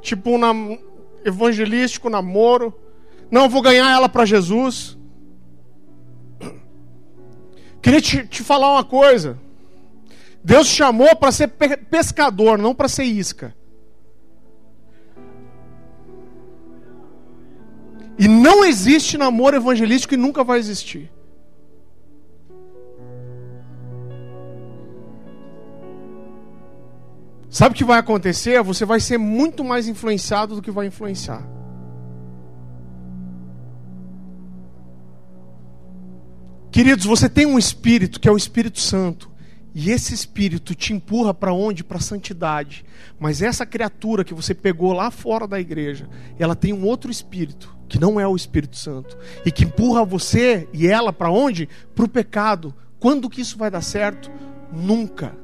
[0.00, 0.78] Tipo um nam
[1.24, 2.74] evangelístico namoro.
[3.30, 4.98] Não, vou ganhar ela para Jesus.
[7.82, 9.38] Queria te, te falar uma coisa.
[10.42, 13.54] Deus chamou para ser pescador, não para ser isca.
[18.18, 21.10] E não existe namoro evangelístico e nunca vai existir.
[27.50, 28.62] Sabe o que vai acontecer?
[28.62, 31.46] Você vai ser muito mais influenciado do que vai influenciar.
[36.82, 39.30] Queridos, você tem um espírito que é o Espírito Santo.
[39.72, 41.84] E esse espírito te empurra para onde?
[41.84, 42.84] Para a santidade.
[43.20, 46.08] Mas essa criatura que você pegou lá fora da igreja,
[46.40, 49.16] ela tem um outro espírito, que não é o Espírito Santo,
[49.46, 51.68] e que empurra você e ela para onde?
[51.94, 52.74] Para o pecado.
[52.98, 54.28] Quando que isso vai dar certo?
[54.72, 55.36] Nunca.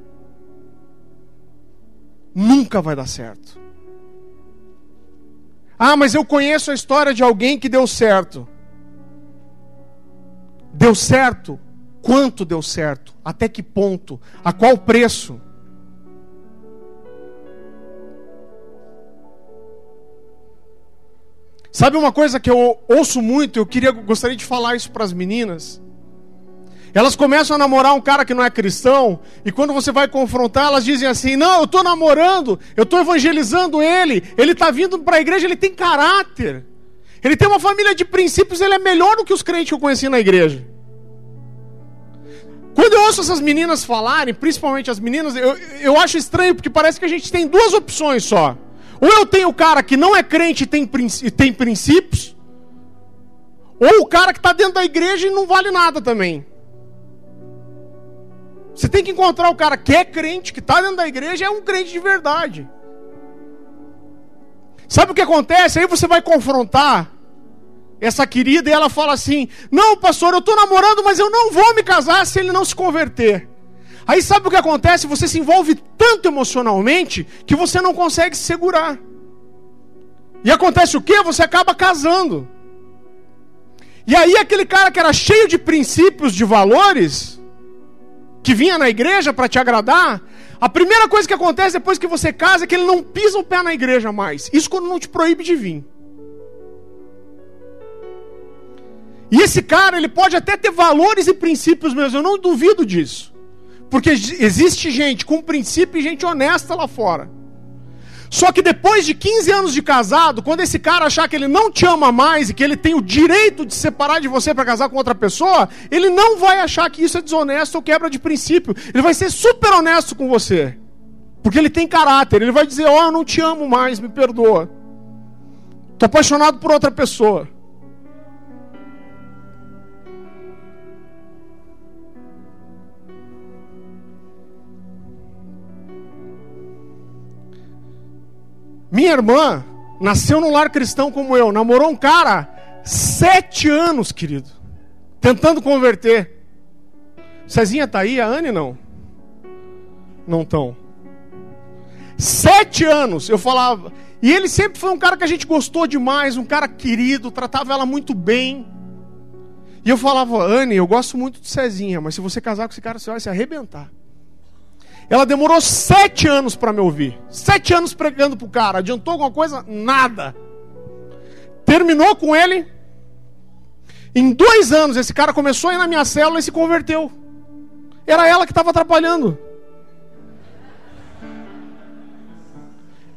[2.35, 3.61] Nunca vai dar certo.
[5.79, 8.49] Ah, mas eu conheço a história de alguém que deu certo.
[10.79, 11.59] Deu certo?
[12.01, 13.13] Quanto deu certo?
[13.25, 14.21] Até que ponto?
[14.45, 15.41] A qual preço?
[21.73, 25.13] Sabe uma coisa que eu ouço muito, eu queria gostaria de falar isso para as
[25.13, 25.83] meninas.
[26.95, 30.67] Elas começam a namorar um cara que não é cristão, e quando você vai confrontar,
[30.67, 35.17] elas dizem assim: Não, eu estou namorando, eu estou evangelizando ele, ele está vindo para
[35.17, 36.65] a igreja, ele tem caráter.
[37.23, 39.79] Ele tem uma família de princípios, ele é melhor do que os crentes que eu
[39.79, 40.67] conheci na igreja.
[42.75, 46.99] Quando eu ouço essas meninas falarem, principalmente as meninas, eu, eu acho estranho, porque parece
[46.99, 48.57] que a gente tem duas opções só.
[49.01, 52.37] Ou eu tenho o cara que não é crente e tem, tem princípios,
[53.81, 56.47] ou o cara que está dentro da igreja e não vale nada também.
[58.75, 61.51] Você tem que encontrar o cara que é crente, que está dentro da igreja, é
[61.51, 62.69] um crente de verdade.
[64.89, 65.79] Sabe o que acontece?
[65.79, 67.13] Aí você vai confrontar
[68.01, 71.75] essa querida e ela fala assim: Não, pastor, eu estou namorando, mas eu não vou
[71.75, 73.49] me casar se ele não se converter.
[74.07, 75.07] Aí sabe o que acontece?
[75.07, 78.99] Você se envolve tanto emocionalmente que você não consegue se segurar.
[80.43, 81.23] E acontece o que?
[81.23, 82.49] Você acaba casando.
[84.07, 87.39] E aí aquele cara que era cheio de princípios, de valores,
[88.43, 90.23] que vinha na igreja para te agradar,
[90.61, 93.45] a primeira coisa que acontece depois que você casa é que ele não pisa o
[93.45, 94.51] pé na igreja mais.
[94.53, 95.85] Isso quando não te proíbe de vir.
[99.31, 103.33] E esse cara, ele pode até ter valores e princípios mesmo, eu não duvido disso.
[103.91, 107.31] Porque existe gente com princípio e gente honesta lá fora.
[108.31, 111.71] Só que depois de 15 anos de casado, quando esse cara achar que ele não
[111.71, 114.89] te ama mais e que ele tem o direito de separar de você para casar
[114.89, 118.75] com outra pessoa, ele não vai achar que isso é desonesto ou quebra de princípio.
[118.93, 120.77] Ele vai ser super honesto com você.
[121.43, 122.43] Porque ele tem caráter.
[122.43, 124.71] Ele vai dizer: Ó, oh, eu não te amo mais, me perdoa.
[125.93, 127.49] Estou apaixonado por outra pessoa.
[138.91, 139.65] Minha irmã
[140.01, 142.49] nasceu num lar cristão como eu, namorou um cara
[142.85, 144.49] sete anos, querido,
[145.21, 146.45] tentando converter.
[147.47, 148.79] Cezinha tá aí, a Anne não?
[150.27, 150.77] Não estão.
[152.17, 153.93] Sete anos, eu falava.
[154.21, 157.73] E ele sempre foi um cara que a gente gostou demais, um cara querido, tratava
[157.73, 158.67] ela muito bem.
[159.85, 162.81] E eu falava, Anne, eu gosto muito de Cezinha, mas se você casar com esse
[162.81, 163.91] cara, você vai se arrebentar.
[165.11, 167.19] Ela demorou sete anos para me ouvir.
[167.31, 168.79] Sete anos pregando pro cara.
[168.79, 169.65] Adiantou alguma coisa?
[169.67, 170.37] Nada.
[171.65, 172.67] Terminou com ele.
[174.15, 177.11] Em dois anos, esse cara começou a ir na minha célula e se converteu.
[178.07, 179.39] Era ela que estava atrapalhando.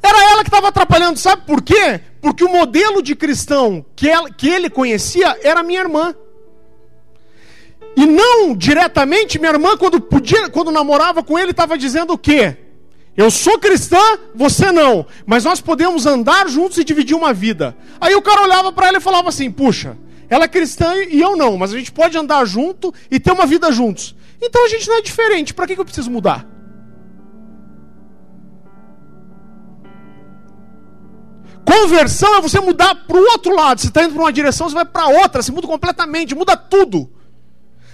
[0.03, 2.01] Era ela que estava atrapalhando, sabe por quê?
[2.21, 6.15] Porque o modelo de cristão que, ela, que ele conhecia era minha irmã.
[7.95, 12.57] E não diretamente, minha irmã, quando, podia, quando namorava com ele, estava dizendo o quê?
[13.15, 13.99] Eu sou cristã,
[14.33, 15.05] você não.
[15.25, 17.75] Mas nós podemos andar juntos e dividir uma vida.
[17.99, 19.97] Aí o cara olhava para ela e falava assim: puxa,
[20.29, 23.45] ela é cristã e eu não, mas a gente pode andar junto e ter uma
[23.45, 24.15] vida juntos.
[24.41, 26.47] Então a gente não é diferente, para que, que eu preciso mudar?
[31.65, 33.79] Conversão é você mudar para o outro lado.
[33.79, 35.41] Você está indo para uma direção, você vai para outra.
[35.41, 37.09] Você muda completamente, muda tudo.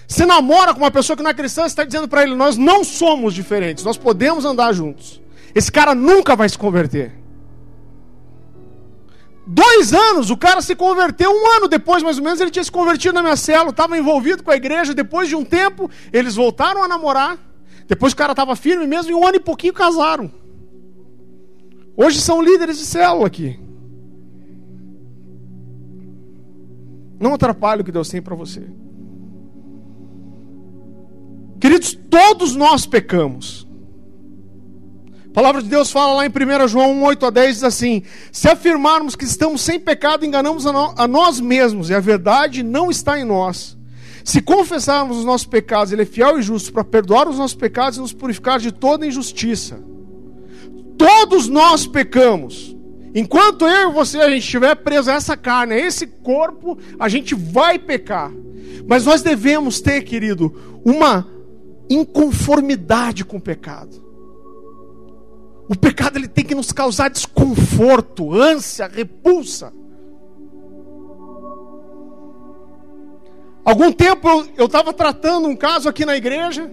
[0.07, 2.55] Você namora com uma pessoa que não é cristã, você está dizendo para ele: nós
[2.55, 5.21] não somos diferentes, nós podemos andar juntos.
[5.53, 7.11] Esse cara nunca vai se converter.
[9.45, 11.31] Dois anos, o cara se converteu.
[11.31, 14.43] Um ano depois, mais ou menos, ele tinha se convertido na minha célula, estava envolvido
[14.43, 14.93] com a igreja.
[14.93, 17.37] Depois de um tempo, eles voltaram a namorar.
[17.87, 20.31] Depois o cara estava firme mesmo, e um ano e pouquinho casaram.
[21.95, 23.59] Hoje são líderes de célula aqui.
[27.19, 28.67] Não atrapalhe o que Deus tem para você.
[31.59, 33.67] Queridos, todos nós pecamos.
[35.29, 38.03] A palavra de Deus fala lá em 1 João 1, 8 a 10, diz assim:
[38.31, 43.19] Se afirmarmos que estamos sem pecado, enganamos a, nós mesmos, e a verdade não está
[43.19, 43.77] em nós.
[44.23, 47.97] Se confessarmos os nossos pecados, Ele é fiel e justo para perdoar os nossos pecados
[47.97, 49.79] e nos purificar de toda injustiça.
[50.97, 52.75] Todos nós pecamos.
[53.13, 57.07] Enquanto eu e você a gente estiver preso a essa carne, a esse corpo, a
[57.07, 58.31] gente vai pecar.
[58.87, 61.36] Mas nós devemos ter, querido, uma
[61.89, 64.05] inconformidade com o pecado.
[65.69, 69.73] O pecado ele tem que nos causar desconforto, ânsia, repulsa.
[73.65, 76.71] Algum tempo eu estava tratando um caso aqui na igreja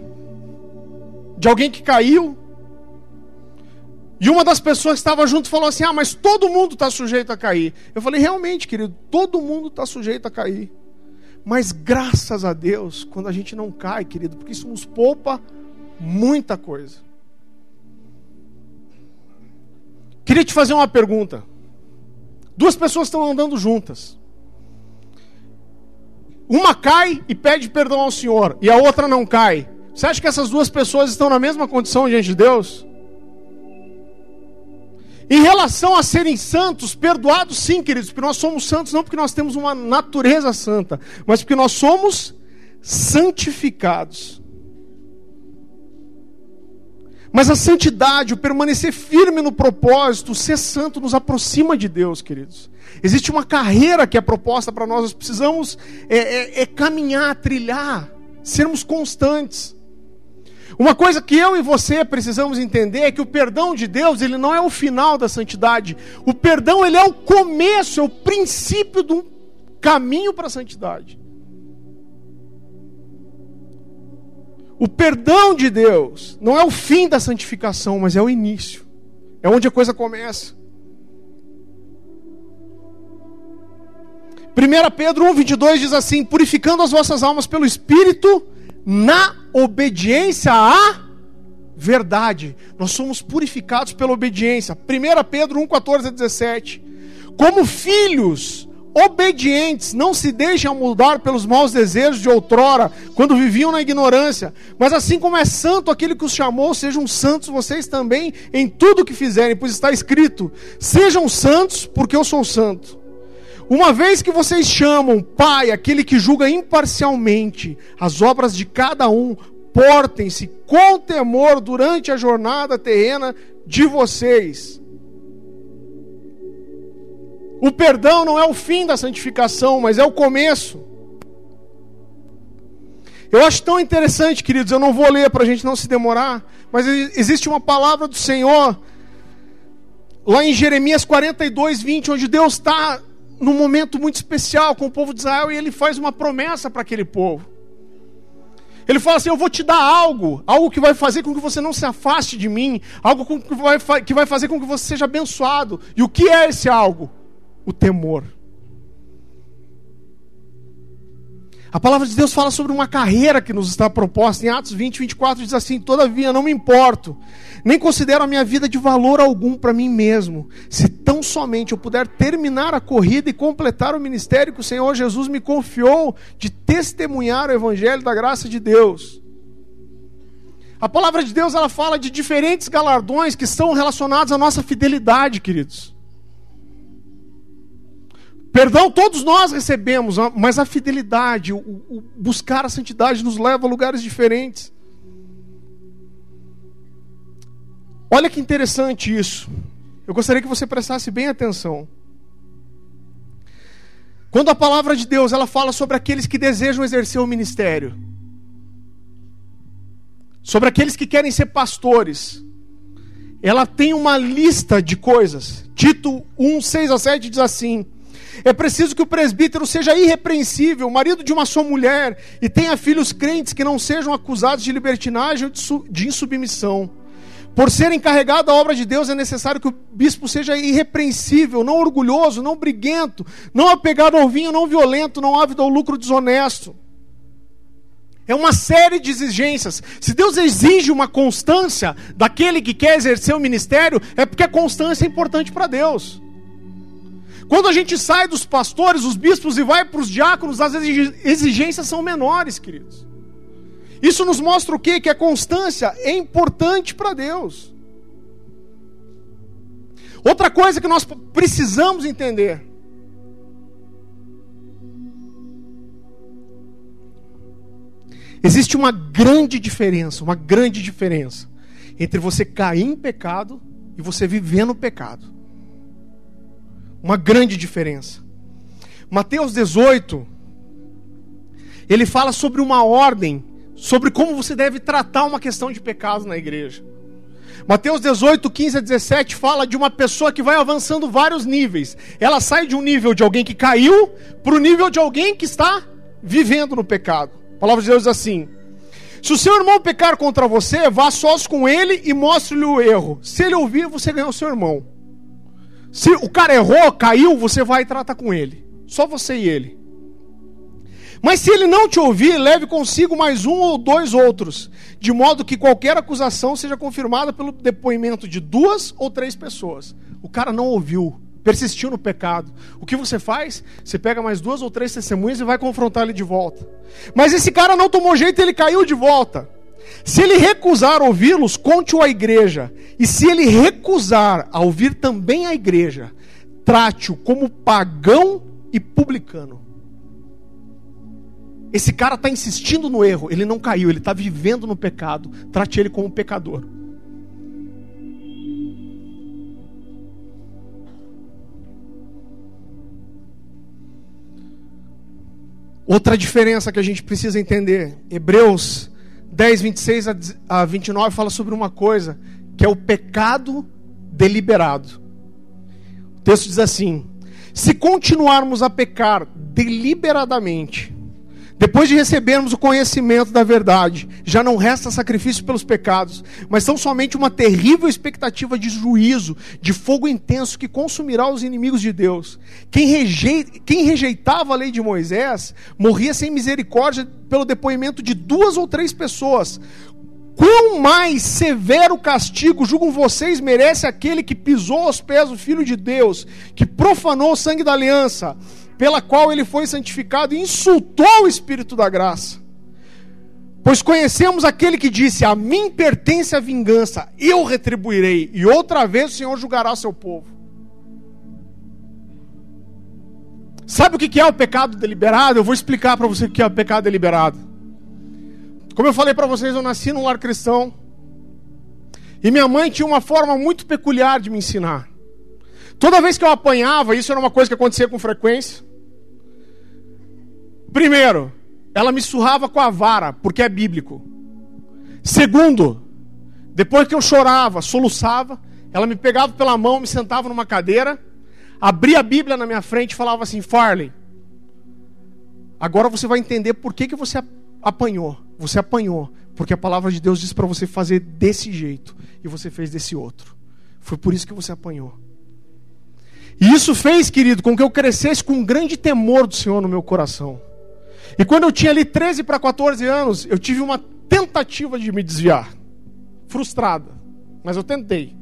[1.37, 2.39] de alguém que caiu.
[4.21, 7.33] E uma das pessoas que estava junto falou assim: Ah, mas todo mundo está sujeito
[7.33, 7.75] a cair.
[7.95, 10.73] Eu falei: Realmente, querido, todo mundo está sujeito a cair.
[11.45, 15.41] Mas graças a Deus, quando a gente não cai, querido, porque isso nos poupa
[16.01, 16.99] muita coisa.
[20.25, 21.45] Queria te fazer uma pergunta.
[22.57, 24.19] Duas pessoas estão andando juntas.
[26.49, 29.69] Uma cai e pede perdão ao Senhor, e a outra não cai.
[29.95, 32.87] Você acha que essas duas pessoas estão na mesma condição diante de Deus?
[35.29, 39.33] Em relação a serem santos, perdoados sim, queridos, porque nós somos santos não porque nós
[39.33, 42.35] temos uma natureza santa, mas porque nós somos
[42.83, 44.43] santificados.
[47.33, 52.23] Mas a santidade, o permanecer firme no propósito, o ser santo nos aproxima de Deus,
[52.23, 52.71] queridos.
[53.03, 55.77] Existe uma carreira que é proposta para nós, nós precisamos
[56.09, 58.09] é, é, é caminhar, trilhar,
[58.45, 59.74] sermos constantes.
[60.79, 64.37] Uma coisa que eu e você precisamos entender é que o perdão de Deus, ele
[64.37, 65.97] não é o final da santidade.
[66.27, 69.25] O perdão, ele é o começo, é o princípio de um
[69.81, 71.19] caminho para a santidade.
[74.79, 78.85] O perdão de Deus não é o fim da santificação, mas é o início.
[79.43, 80.55] É onde a coisa começa.
[84.57, 88.43] 1 Pedro 1, 22 diz assim: Purificando as vossas almas pelo Espírito
[88.85, 91.01] na obediência à
[91.77, 92.57] verdade.
[92.79, 94.77] Nós somos purificados pela obediência.
[94.77, 96.83] 1 Pedro 1, 14 a 17.
[97.37, 103.81] Como filhos obedientes, não se deixem mudar pelos maus desejos de outrora, quando viviam na
[103.81, 104.55] ignorância.
[104.79, 109.05] Mas assim como é santo aquele que os chamou, sejam santos vocês também em tudo
[109.05, 113.04] que fizerem, pois está escrito: sejam santos, porque eu sou santo.
[113.69, 119.37] Uma vez que vocês chamam Pai, aquele que julga imparcialmente as obras de cada um,
[119.73, 123.35] portem-se com temor durante a jornada terrena
[123.67, 124.81] de vocês.
[127.61, 130.85] O perdão não é o fim da santificação, mas é o começo.
[133.33, 136.45] Eu acho tão interessante, queridos, eu não vou ler para a gente não se demorar,
[136.71, 138.79] mas existe uma palavra do Senhor
[140.27, 143.01] lá em Jeremias 42, 20, onde Deus está
[143.41, 146.83] num momento muito especial com o povo de Israel e ele faz uma promessa para
[146.83, 147.55] aquele povo.
[148.87, 151.61] Ele fala assim: Eu vou te dar algo, algo que vai fazer com que você
[151.61, 155.07] não se afaste de mim, algo que vai, que vai fazer com que você seja
[155.07, 155.81] abençoado.
[155.97, 157.11] E o que é esse algo?
[157.65, 158.25] O temor.
[161.75, 164.47] A palavra de Deus fala sobre uma carreira que nos está proposta.
[164.47, 167.17] Em Atos 20, 24 diz assim: Todavia não me importo,
[167.65, 171.79] nem considero a minha vida de valor algum para mim mesmo, se tão somente eu
[171.79, 176.49] puder terminar a corrida e completar o ministério que o Senhor Jesus me confiou de
[176.49, 179.21] testemunhar o evangelho da graça de Deus.
[180.81, 185.41] A palavra de Deus ela fala de diferentes galardões que estão relacionados à nossa fidelidade,
[185.41, 185.94] queridos.
[188.55, 193.69] Perdão todos nós recebemos, mas a fidelidade, o, o buscar a santidade nos leva a
[193.69, 194.73] lugares diferentes.
[198.09, 199.51] Olha que interessante isso.
[200.07, 201.89] Eu gostaria que você prestasse bem atenção.
[204.31, 207.93] Quando a palavra de Deus ela fala sobre aqueles que desejam exercer o ministério,
[210.45, 212.41] sobre aqueles que querem ser pastores,
[213.43, 215.69] ela tem uma lista de coisas.
[215.75, 217.85] Tito 1, 6 a 7 diz assim:
[218.43, 223.13] é preciso que o presbítero seja irrepreensível, marido de uma só mulher, e tenha filhos
[223.13, 226.91] crentes que não sejam acusados de libertinagem ou de insubmissão.
[227.55, 231.77] Por ser encarregado da obra de Deus, é necessário que o bispo seja irrepreensível, não
[231.77, 236.75] orgulhoso, não briguento, não apegado ao vinho, não violento, não ávido ao lucro desonesto.
[238.27, 239.83] É uma série de exigências.
[240.01, 245.05] Se Deus exige uma constância daquele que quer exercer o ministério, é porque a constância
[245.05, 246.24] é importante para Deus.
[247.49, 251.87] Quando a gente sai dos pastores, os bispos e vai para os diáconos, as exigências
[251.87, 253.07] são menores, queridos.
[254.03, 255.01] Isso nos mostra o quê?
[255.01, 257.75] Que a constância é importante para Deus.
[260.23, 262.67] Outra coisa que nós precisamos entender.
[268.43, 271.49] Existe uma grande diferença, uma grande diferença
[271.99, 273.61] entre você cair em pecado
[273.97, 275.34] e você viver no pecado.
[277.05, 278.23] Uma grande diferença.
[279.11, 280.27] Mateus 18,
[281.87, 283.45] ele fala sobre uma ordem,
[283.77, 286.83] sobre como você deve tratar uma questão de pecado na igreja.
[287.69, 291.95] Mateus 18, 15 a 17 fala de uma pessoa que vai avançando vários níveis.
[292.19, 294.09] Ela sai de um nível de alguém que caiu
[294.43, 295.83] para o nível de alguém que está
[296.23, 297.33] vivendo no pecado.
[297.57, 298.49] A palavra de Deus diz assim:
[299.23, 303.19] Se o seu irmão pecar contra você, vá sós com ele e mostre-lhe o erro.
[303.23, 304.94] Se ele ouvir, você ganhou o seu irmão.
[305.95, 308.67] Se o cara errou, caiu, você vai e trata com ele.
[308.85, 309.79] Só você e ele.
[311.23, 314.69] Mas se ele não te ouvir, leve consigo mais um ou dois outros,
[314.99, 319.95] de modo que qualquer acusação seja confirmada pelo depoimento de duas ou três pessoas.
[320.21, 322.53] O cara não ouviu, persistiu no pecado.
[322.81, 323.63] O que você faz?
[323.85, 326.69] Você pega mais duas ou três testemunhas e vai confrontar ele de volta.
[327.15, 329.49] Mas esse cara não tomou jeito, ele caiu de volta.
[330.05, 332.73] Se ele recusar ouvi-los, conte-o à igreja.
[332.99, 336.13] E se ele recusar a ouvir também a igreja,
[336.65, 339.61] trate-o como pagão e publicano.
[341.73, 345.29] Esse cara está insistindo no erro, ele não caiu, ele está vivendo no pecado.
[345.51, 346.65] Trate ele como pecador.
[355.87, 358.91] Outra diferença que a gente precisa entender: Hebreus
[359.35, 360.07] 10, 26
[360.49, 362.19] a 29 fala sobre uma coisa,
[362.57, 363.69] que é o pecado
[364.13, 365.03] deliberado.
[366.17, 367.05] O texto diz assim:
[367.53, 370.94] Se continuarmos a pecar deliberadamente,
[371.65, 376.77] depois de recebermos o conhecimento da verdade, já não resta sacrifício pelos pecados, mas tão
[376.77, 382.39] somente uma terrível expectativa de juízo, de fogo intenso que consumirá os inimigos de Deus.
[382.71, 388.59] Quem, rejeita, quem rejeitava a lei de Moisés morria sem misericórdia pelo depoimento de duas
[388.59, 389.59] ou três pessoas.
[390.37, 395.77] Quão mais severo castigo julgam vocês merece aquele que pisou aos pés do Filho de
[395.77, 398.37] Deus, que profanou o sangue da aliança?
[398.77, 402.43] Pela qual ele foi santificado e insultou o Espírito da graça.
[403.63, 409.13] Pois conhecemos aquele que disse: A mim pertence a vingança, eu retribuirei, e outra vez
[409.13, 410.27] o Senhor julgará seu povo.
[413.67, 415.39] Sabe o que é o pecado deliberado?
[415.39, 417.39] Eu vou explicar para você o que é o pecado deliberado.
[418.75, 420.75] Como eu falei para vocês, eu nasci num lar cristão.
[422.23, 424.89] E minha mãe tinha uma forma muito peculiar de me ensinar.
[425.79, 428.64] Toda vez que eu apanhava, isso era uma coisa que acontecia com frequência.
[430.75, 431.33] Primeiro,
[431.73, 434.05] ela me surrava com a vara, porque é bíblico.
[435.05, 435.87] Segundo,
[436.53, 438.41] depois que eu chorava, soluçava,
[438.73, 440.99] Ela me pegava pela mão, me sentava numa cadeira,
[441.61, 443.93] abria a Bíblia na minha frente e falava assim: Farley,
[445.61, 447.23] agora você vai entender por que, que você
[447.63, 448.19] apanhou.
[448.37, 451.95] Você apanhou, porque a palavra de Deus diz para você fazer desse jeito
[452.25, 453.37] e você fez desse outro.
[453.79, 454.99] Foi por isso que você apanhou.
[456.41, 459.69] E isso fez, querido, com que eu crescesse com um grande temor do Senhor no
[459.69, 460.41] meu coração.
[461.19, 465.03] E quando eu tinha ali 13 para 14 anos, eu tive uma tentativa de me
[465.03, 465.49] desviar.
[466.29, 466.93] Frustrada.
[467.43, 468.17] Mas eu tentei.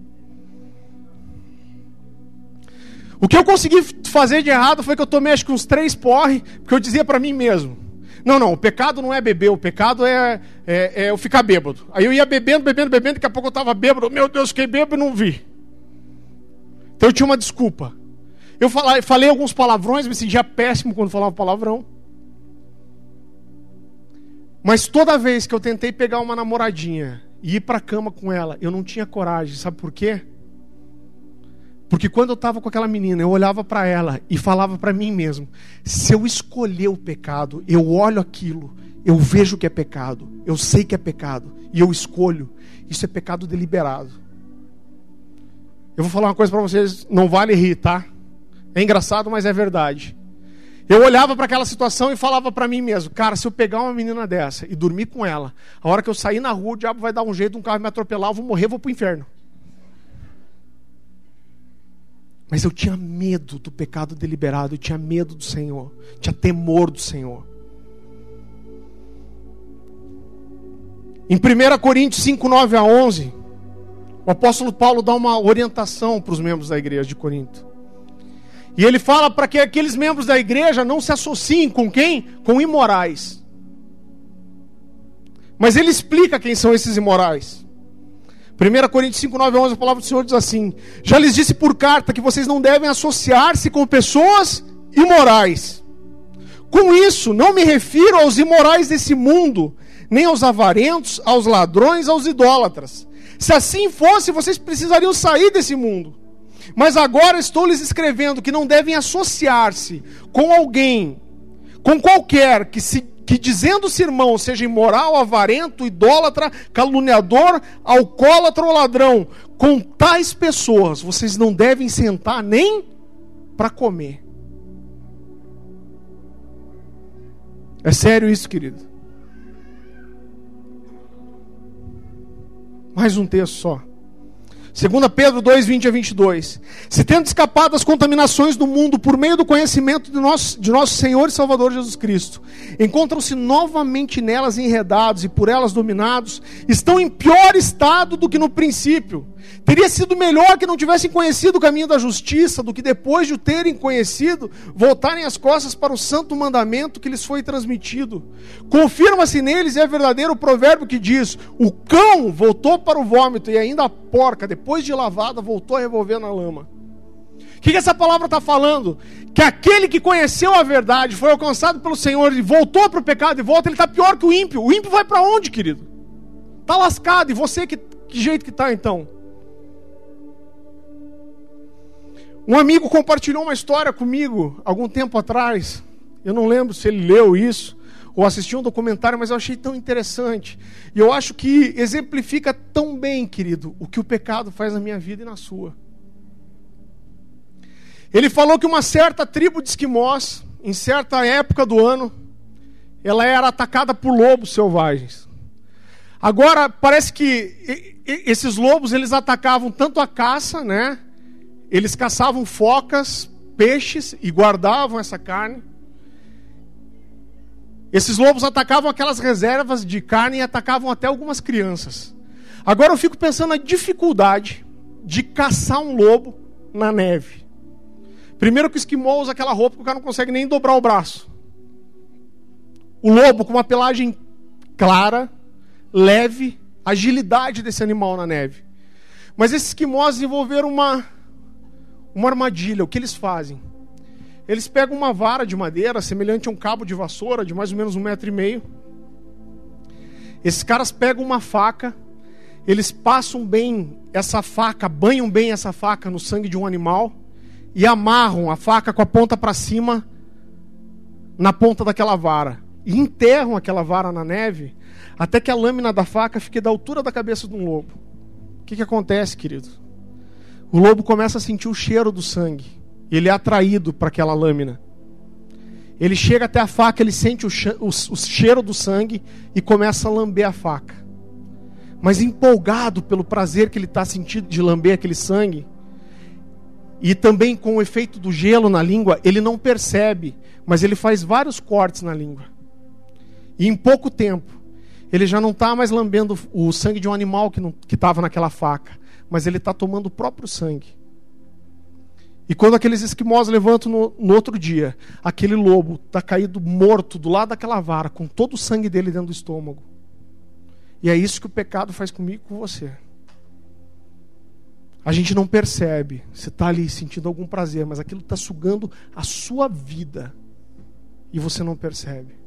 [3.21, 5.95] O que eu consegui fazer de errado foi que eu tomei acho que uns três
[5.95, 7.79] porre, porque eu dizia para mim mesmo:
[8.25, 11.87] não, não, o pecado não é beber, o pecado é, é, é, eu ficar bêbado.
[11.93, 14.67] Aí eu ia bebendo, bebendo, bebendo, daqui a pouco eu estava bêbado, meu Deus, fiquei
[14.67, 15.41] bêbado e não vi.
[16.97, 17.95] Então eu tinha uma desculpa.
[18.59, 21.85] Eu falei, falei alguns palavrões, me sentia péssimo quando falava palavrão.
[24.63, 28.31] Mas toda vez que eu tentei pegar uma namoradinha e ir para a cama com
[28.31, 30.23] ela, eu não tinha coragem, sabe por quê?
[31.89, 35.11] Porque quando eu estava com aquela menina, eu olhava para ela e falava para mim
[35.11, 35.49] mesmo:
[35.85, 40.85] se eu escolher o pecado, eu olho aquilo, eu vejo que é pecado, eu sei
[40.85, 42.49] que é pecado e eu escolho,
[42.89, 44.11] isso é pecado deliberado.
[45.97, 48.07] Eu vou falar uma coisa para vocês, não vale rir, tá?
[48.75, 50.17] É engraçado, mas é verdade.
[50.89, 53.95] Eu olhava para aquela situação e falava para mim mesmo: cara, se eu pegar uma
[53.95, 57.01] menina dessa e dormir com ela, a hora que eu sair na rua, o diabo
[57.01, 59.25] vai dar um jeito, um carro me atropelar, eu vou morrer, eu vou pro inferno.
[62.51, 67.01] Mas eu tinha medo do pecado deliberado, eu tinha medo do Senhor, tinha temor do
[67.01, 67.47] Senhor.
[71.31, 73.33] Em 1 Coríntios 5, 9 a 11,
[74.27, 77.72] o apóstolo Paulo dá uma orientação para os membros da igreja de Corinto.
[78.77, 82.23] E ele fala para que aqueles membros da igreja não se associem com quem?
[82.45, 83.43] Com imorais.
[85.59, 87.65] Mas ele explica quem são esses imorais.
[88.61, 91.75] 1 Coríntios 5, 9 11, a palavra do Senhor diz assim: Já lhes disse por
[91.75, 95.83] carta que vocês não devem associar-se com pessoas imorais.
[96.71, 99.77] Com isso, não me refiro aos imorais desse mundo,
[100.11, 103.07] nem aos avarentos, aos ladrões, aos idólatras.
[103.39, 106.22] Se assim fosse, vocês precisariam sair desse mundo.
[106.75, 110.03] Mas agora estou lhes escrevendo que não devem associar-se
[110.33, 111.21] com alguém,
[111.83, 119.27] com qualquer que se que dizendo-se irmão seja imoral, avarento, idólatra, caluniador, alcoólatra ou ladrão,
[119.57, 122.85] com tais pessoas vocês não devem sentar nem
[123.57, 124.23] para comer.
[127.85, 128.81] É sério isso, querido?
[132.95, 133.92] Mais um texto só.
[134.75, 136.61] 2 Pedro 2, 20 a 22.
[136.89, 140.95] Se tendo escapado das contaminações do mundo por meio do conhecimento de nosso, de nosso
[140.95, 142.41] Senhor e Salvador Jesus Cristo,
[142.81, 148.49] encontram-se novamente nelas enredados e por elas dominados, estão em pior estado do que no
[148.49, 149.27] princípio.
[149.65, 153.35] Teria sido melhor que não tivessem conhecido o caminho da justiça, do que depois de
[153.35, 158.25] o terem conhecido, voltarem as costas para o santo mandamento que lhes foi transmitido.
[158.69, 163.59] Confirma-se neles é verdadeiro o provérbio que diz: o cão voltou para o vômito e
[163.59, 166.69] ainda a porca, depois de lavada, voltou a revolver na lama.
[167.57, 168.99] O que, que essa palavra está falando?
[169.33, 173.39] Que aquele que conheceu a verdade, foi alcançado pelo Senhor e voltou para o pecado
[173.39, 174.63] e volta, ele está pior que o ímpio.
[174.63, 175.87] O ímpio vai para onde, querido?
[176.61, 177.31] Está lascado.
[177.31, 179.07] E você, que, que jeito que está então?
[182.47, 185.83] Um amigo compartilhou uma história comigo algum tempo atrás.
[186.25, 187.77] Eu não lembro se ele leu isso
[188.15, 190.59] ou assistiu um documentário, mas eu achei tão interessante.
[190.95, 194.99] E eu acho que exemplifica tão bem, querido, o que o pecado faz na minha
[194.99, 195.75] vida e na sua.
[198.13, 202.13] Ele falou que uma certa tribo de esquimós, em certa época do ano,
[203.03, 205.29] ela era atacada por lobos selvagens.
[206.21, 210.99] Agora, parece que esses lobos, eles atacavam tanto a caça, né?
[211.73, 215.63] Eles caçavam focas, peixes e guardavam essa carne.
[217.91, 222.15] Esses lobos atacavam aquelas reservas de carne e atacavam até algumas crianças.
[222.65, 224.67] Agora eu fico pensando na dificuldade
[225.03, 226.39] de caçar um lobo
[226.75, 227.47] na neve.
[228.39, 230.81] Primeiro que o esquimó usa aquela roupa que o cara não consegue nem dobrar o
[230.81, 231.31] braço.
[233.01, 234.15] O lobo com uma pelagem
[234.77, 235.31] clara,
[235.91, 238.63] leve, agilidade desse animal na neve.
[239.35, 241.03] Mas esses esquimós desenvolveram uma
[242.15, 242.85] uma armadilha.
[242.85, 243.61] O que eles fazem?
[244.47, 247.79] Eles pegam uma vara de madeira, semelhante a um cabo de vassoura, de mais ou
[247.79, 248.63] menos um metro e meio.
[250.45, 251.95] Esses caras pegam uma faca,
[252.67, 257.13] eles passam bem essa faca, banham bem essa faca no sangue de um animal
[257.75, 260.07] e amarram a faca com a ponta para cima
[261.39, 262.59] na ponta daquela vara.
[262.85, 264.75] E enterram aquela vara na neve
[265.19, 267.93] até que a lâmina da faca fique da altura da cabeça de um lobo.
[268.61, 269.69] O que, que acontece, querido?
[270.73, 272.65] O lobo começa a sentir o cheiro do sangue.
[273.11, 274.81] Ele é atraído para aquela lâmina.
[276.01, 279.23] Ele chega até a faca, ele sente o, cheiro do sangue
[279.55, 280.95] e começa a lamber a faca.
[282.01, 285.67] Mas empolgado pelo prazer que ele está sentindo de lamber aquele sangue,
[287.03, 291.23] e também com o efeito do gelo na língua, ele não percebe, mas ele faz
[291.23, 292.45] vários cortes na língua.
[293.59, 294.61] E em pouco tempo,
[295.13, 298.99] ele já não está mais lambendo o sangue de um animal que estava naquela faca,
[299.33, 300.95] mas ele está tomando o próprio sangue.
[302.47, 307.31] E quando aqueles esquimós levantam no, no outro dia, aquele lobo está caído morto do
[307.31, 309.83] lado daquela vara, com todo o sangue dele dentro do estômago.
[311.03, 312.93] E é isso que o pecado faz comigo e com você.
[315.03, 316.23] A gente não percebe.
[316.31, 320.35] Você está ali sentindo algum prazer, mas aquilo está sugando a sua vida.
[321.33, 322.42] E você não percebe.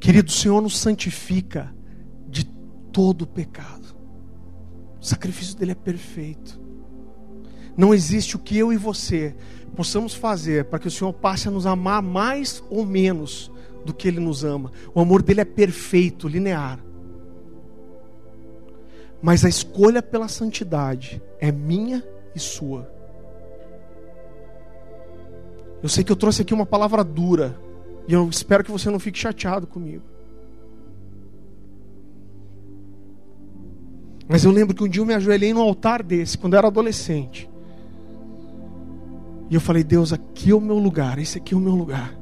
[0.00, 1.72] Querido, o Senhor nos santifica
[2.26, 2.44] de
[2.90, 3.94] todo pecado.
[4.98, 6.58] O sacrifício dele é perfeito.
[7.76, 9.36] Não existe o que eu e você
[9.76, 13.50] possamos fazer para que o Senhor passe a nos amar mais ou menos
[13.84, 14.72] do que ele nos ama.
[14.94, 16.80] O amor dele é perfeito, linear.
[19.22, 22.02] Mas a escolha pela santidade é minha
[22.34, 22.90] e sua.
[25.82, 27.58] Eu sei que eu trouxe aqui uma palavra dura,
[28.10, 30.02] e eu espero que você não fique chateado comigo.
[34.28, 36.66] Mas eu lembro que um dia eu me ajoelhei no altar desse, quando eu era
[36.66, 37.48] adolescente.
[39.48, 42.18] E eu falei: Deus, aqui é o meu lugar, esse aqui é o meu lugar.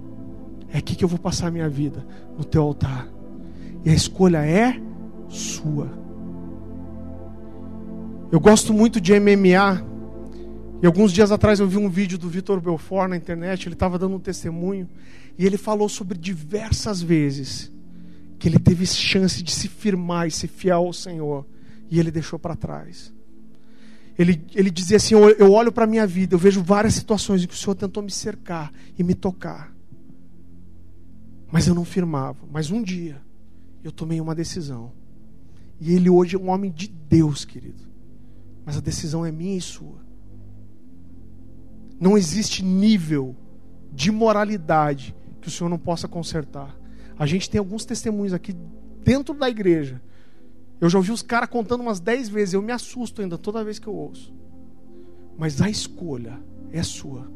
[0.71, 3.09] É aqui que eu vou passar a minha vida, no teu altar.
[3.83, 4.79] E a escolha é
[5.27, 5.89] sua.
[8.31, 9.88] Eu gosto muito de MMA.
[10.81, 13.99] E alguns dias atrás eu vi um vídeo do Vitor Belfort na internet, ele estava
[13.99, 14.89] dando um testemunho,
[15.37, 17.73] e ele falou sobre diversas vezes
[18.39, 21.45] que ele teve chance de se firmar e ser fiel ao Senhor,
[21.91, 23.13] e ele deixou para trás.
[24.17, 27.47] Ele, ele dizia assim: Eu, olho para a minha vida, eu vejo várias situações em
[27.47, 29.75] que o Senhor tentou me cercar e me tocar,
[31.51, 32.39] mas eu não firmava.
[32.51, 33.21] Mas um dia
[33.83, 34.93] eu tomei uma decisão,
[35.81, 37.89] e ele hoje é um homem de Deus, querido
[38.69, 39.99] mas a decisão é minha e sua.
[42.01, 43.35] Não existe nível
[43.93, 46.77] de moralidade que o Senhor não possa consertar.
[47.19, 48.55] A gente tem alguns testemunhos aqui
[49.03, 50.01] dentro da igreja.
[50.81, 53.79] Eu já ouvi os caras contando umas dez vezes, eu me assusto ainda toda vez
[53.79, 54.33] que eu ouço.
[55.37, 56.39] Mas a escolha
[56.73, 57.29] é sua.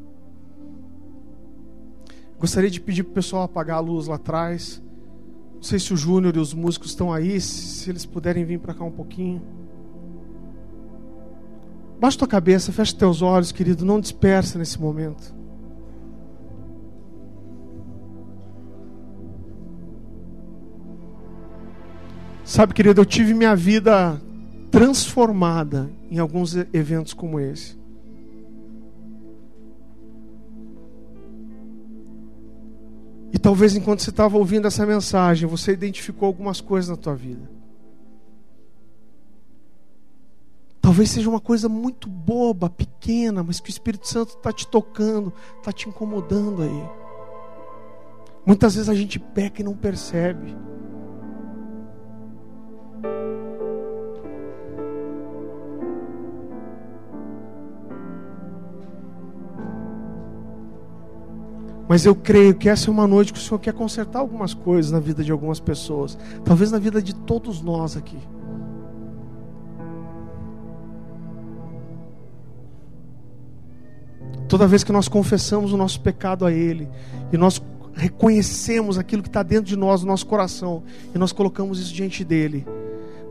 [2.38, 4.82] Gostaria de pedir para o pessoal apagar a luz lá atrás.
[5.54, 8.74] Não sei se o Júnior e os músicos estão aí, se eles puderem vir para
[8.74, 9.42] cá um pouquinho.
[12.02, 15.32] Baixa tua cabeça, fecha teus olhos, querido, não dispersa nesse momento.
[22.44, 24.20] Sabe, querido, eu tive minha vida
[24.68, 27.78] transformada em alguns eventos como esse.
[33.32, 37.51] E talvez enquanto você estava ouvindo essa mensagem, você identificou algumas coisas na tua vida.
[40.82, 45.32] Talvez seja uma coisa muito boba, pequena, mas que o Espírito Santo está te tocando,
[45.58, 46.90] está te incomodando aí.
[48.44, 50.56] Muitas vezes a gente peca e não percebe.
[61.88, 64.90] Mas eu creio que essa é uma noite que o Senhor quer consertar algumas coisas
[64.90, 68.18] na vida de algumas pessoas, talvez na vida de todos nós aqui.
[74.52, 76.86] Toda vez que nós confessamos o nosso pecado a Ele,
[77.32, 77.58] e nós
[77.94, 80.82] reconhecemos aquilo que está dentro de nós, no nosso coração,
[81.14, 82.66] e nós colocamos isso diante dEle,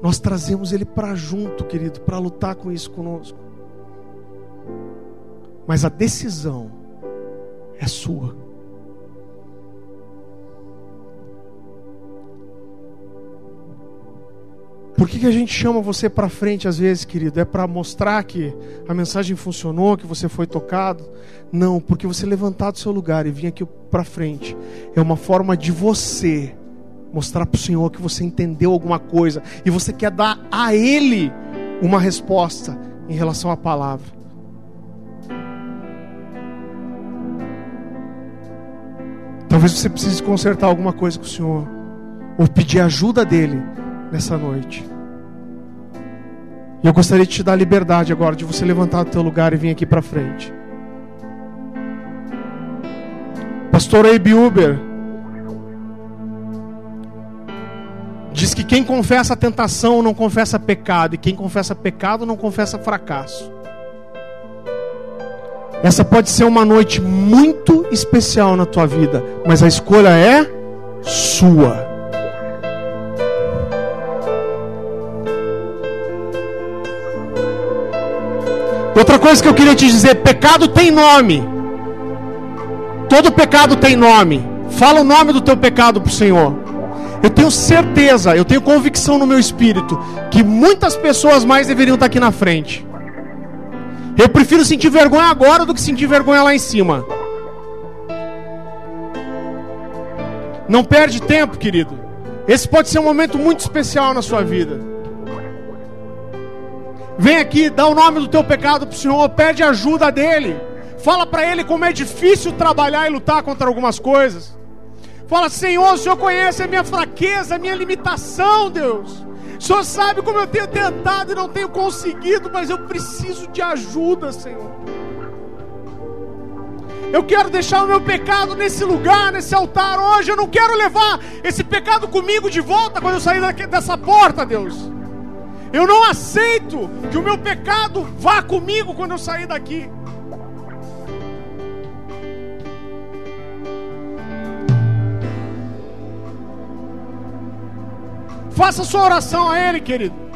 [0.02, 3.38] nós trazemos Ele para junto, querido, para lutar com isso conosco.
[5.68, 6.72] Mas a decisão
[7.78, 8.36] é sua.
[15.02, 17.40] Por que, que a gente chama você para frente às vezes, querido?
[17.40, 18.56] É para mostrar que
[18.88, 21.04] a mensagem funcionou, que você foi tocado?
[21.52, 24.56] Não, porque você levantar do seu lugar e vir aqui para frente
[24.96, 26.56] é uma forma de você
[27.12, 31.34] mostrar para o Senhor que você entendeu alguma coisa e você quer dar a Ele
[31.82, 32.80] uma resposta
[33.10, 34.06] em relação à palavra.
[39.50, 41.68] Talvez você precise consertar alguma coisa com o Senhor
[42.38, 43.64] ou pedir ajuda dele
[44.12, 44.91] nessa noite.
[46.84, 49.58] E eu gostaria de te dar liberdade agora de você levantar do teu lugar e
[49.58, 50.52] vir aqui para frente.
[53.72, 54.80] Pastor Abe Uber
[58.34, 62.80] diz que quem confessa a tentação não confessa pecado, e quem confessa pecado não confessa
[62.80, 63.52] fracasso.
[65.84, 70.50] Essa pode ser uma noite muito especial na tua vida, mas a escolha é
[71.02, 71.91] sua.
[79.02, 81.44] Outra coisa que eu queria te dizer: pecado tem nome.
[83.10, 84.48] Todo pecado tem nome.
[84.70, 86.56] Fala o nome do teu pecado para o Senhor.
[87.24, 90.00] Eu tenho certeza, eu tenho convicção no meu espírito
[90.30, 92.86] que muitas pessoas mais deveriam estar aqui na frente.
[94.16, 97.04] Eu prefiro sentir vergonha agora do que sentir vergonha lá em cima.
[100.70, 102.00] Não perde tempo, querido.
[102.48, 104.91] Esse pode ser um momento muito especial na sua vida.
[107.22, 110.60] Vem aqui, dá o nome do teu pecado para o Senhor, pede ajuda dele.
[111.04, 114.58] Fala para ele como é difícil trabalhar e lutar contra algumas coisas.
[115.28, 119.24] Fala, Senhor, o Senhor conhece a minha fraqueza, a minha limitação, Deus.
[119.56, 123.62] O Senhor sabe como eu tenho tentado e não tenho conseguido, mas eu preciso de
[123.62, 124.72] ajuda, Senhor.
[127.14, 130.32] Eu quero deixar o meu pecado nesse lugar, nesse altar hoje.
[130.32, 134.90] Eu não quero levar esse pecado comigo de volta quando eu sair dessa porta, Deus.
[135.74, 139.90] Eu não aceito que o meu pecado vá comigo quando eu sair daqui.
[148.52, 150.31] Faça sua oração a Ele, querido.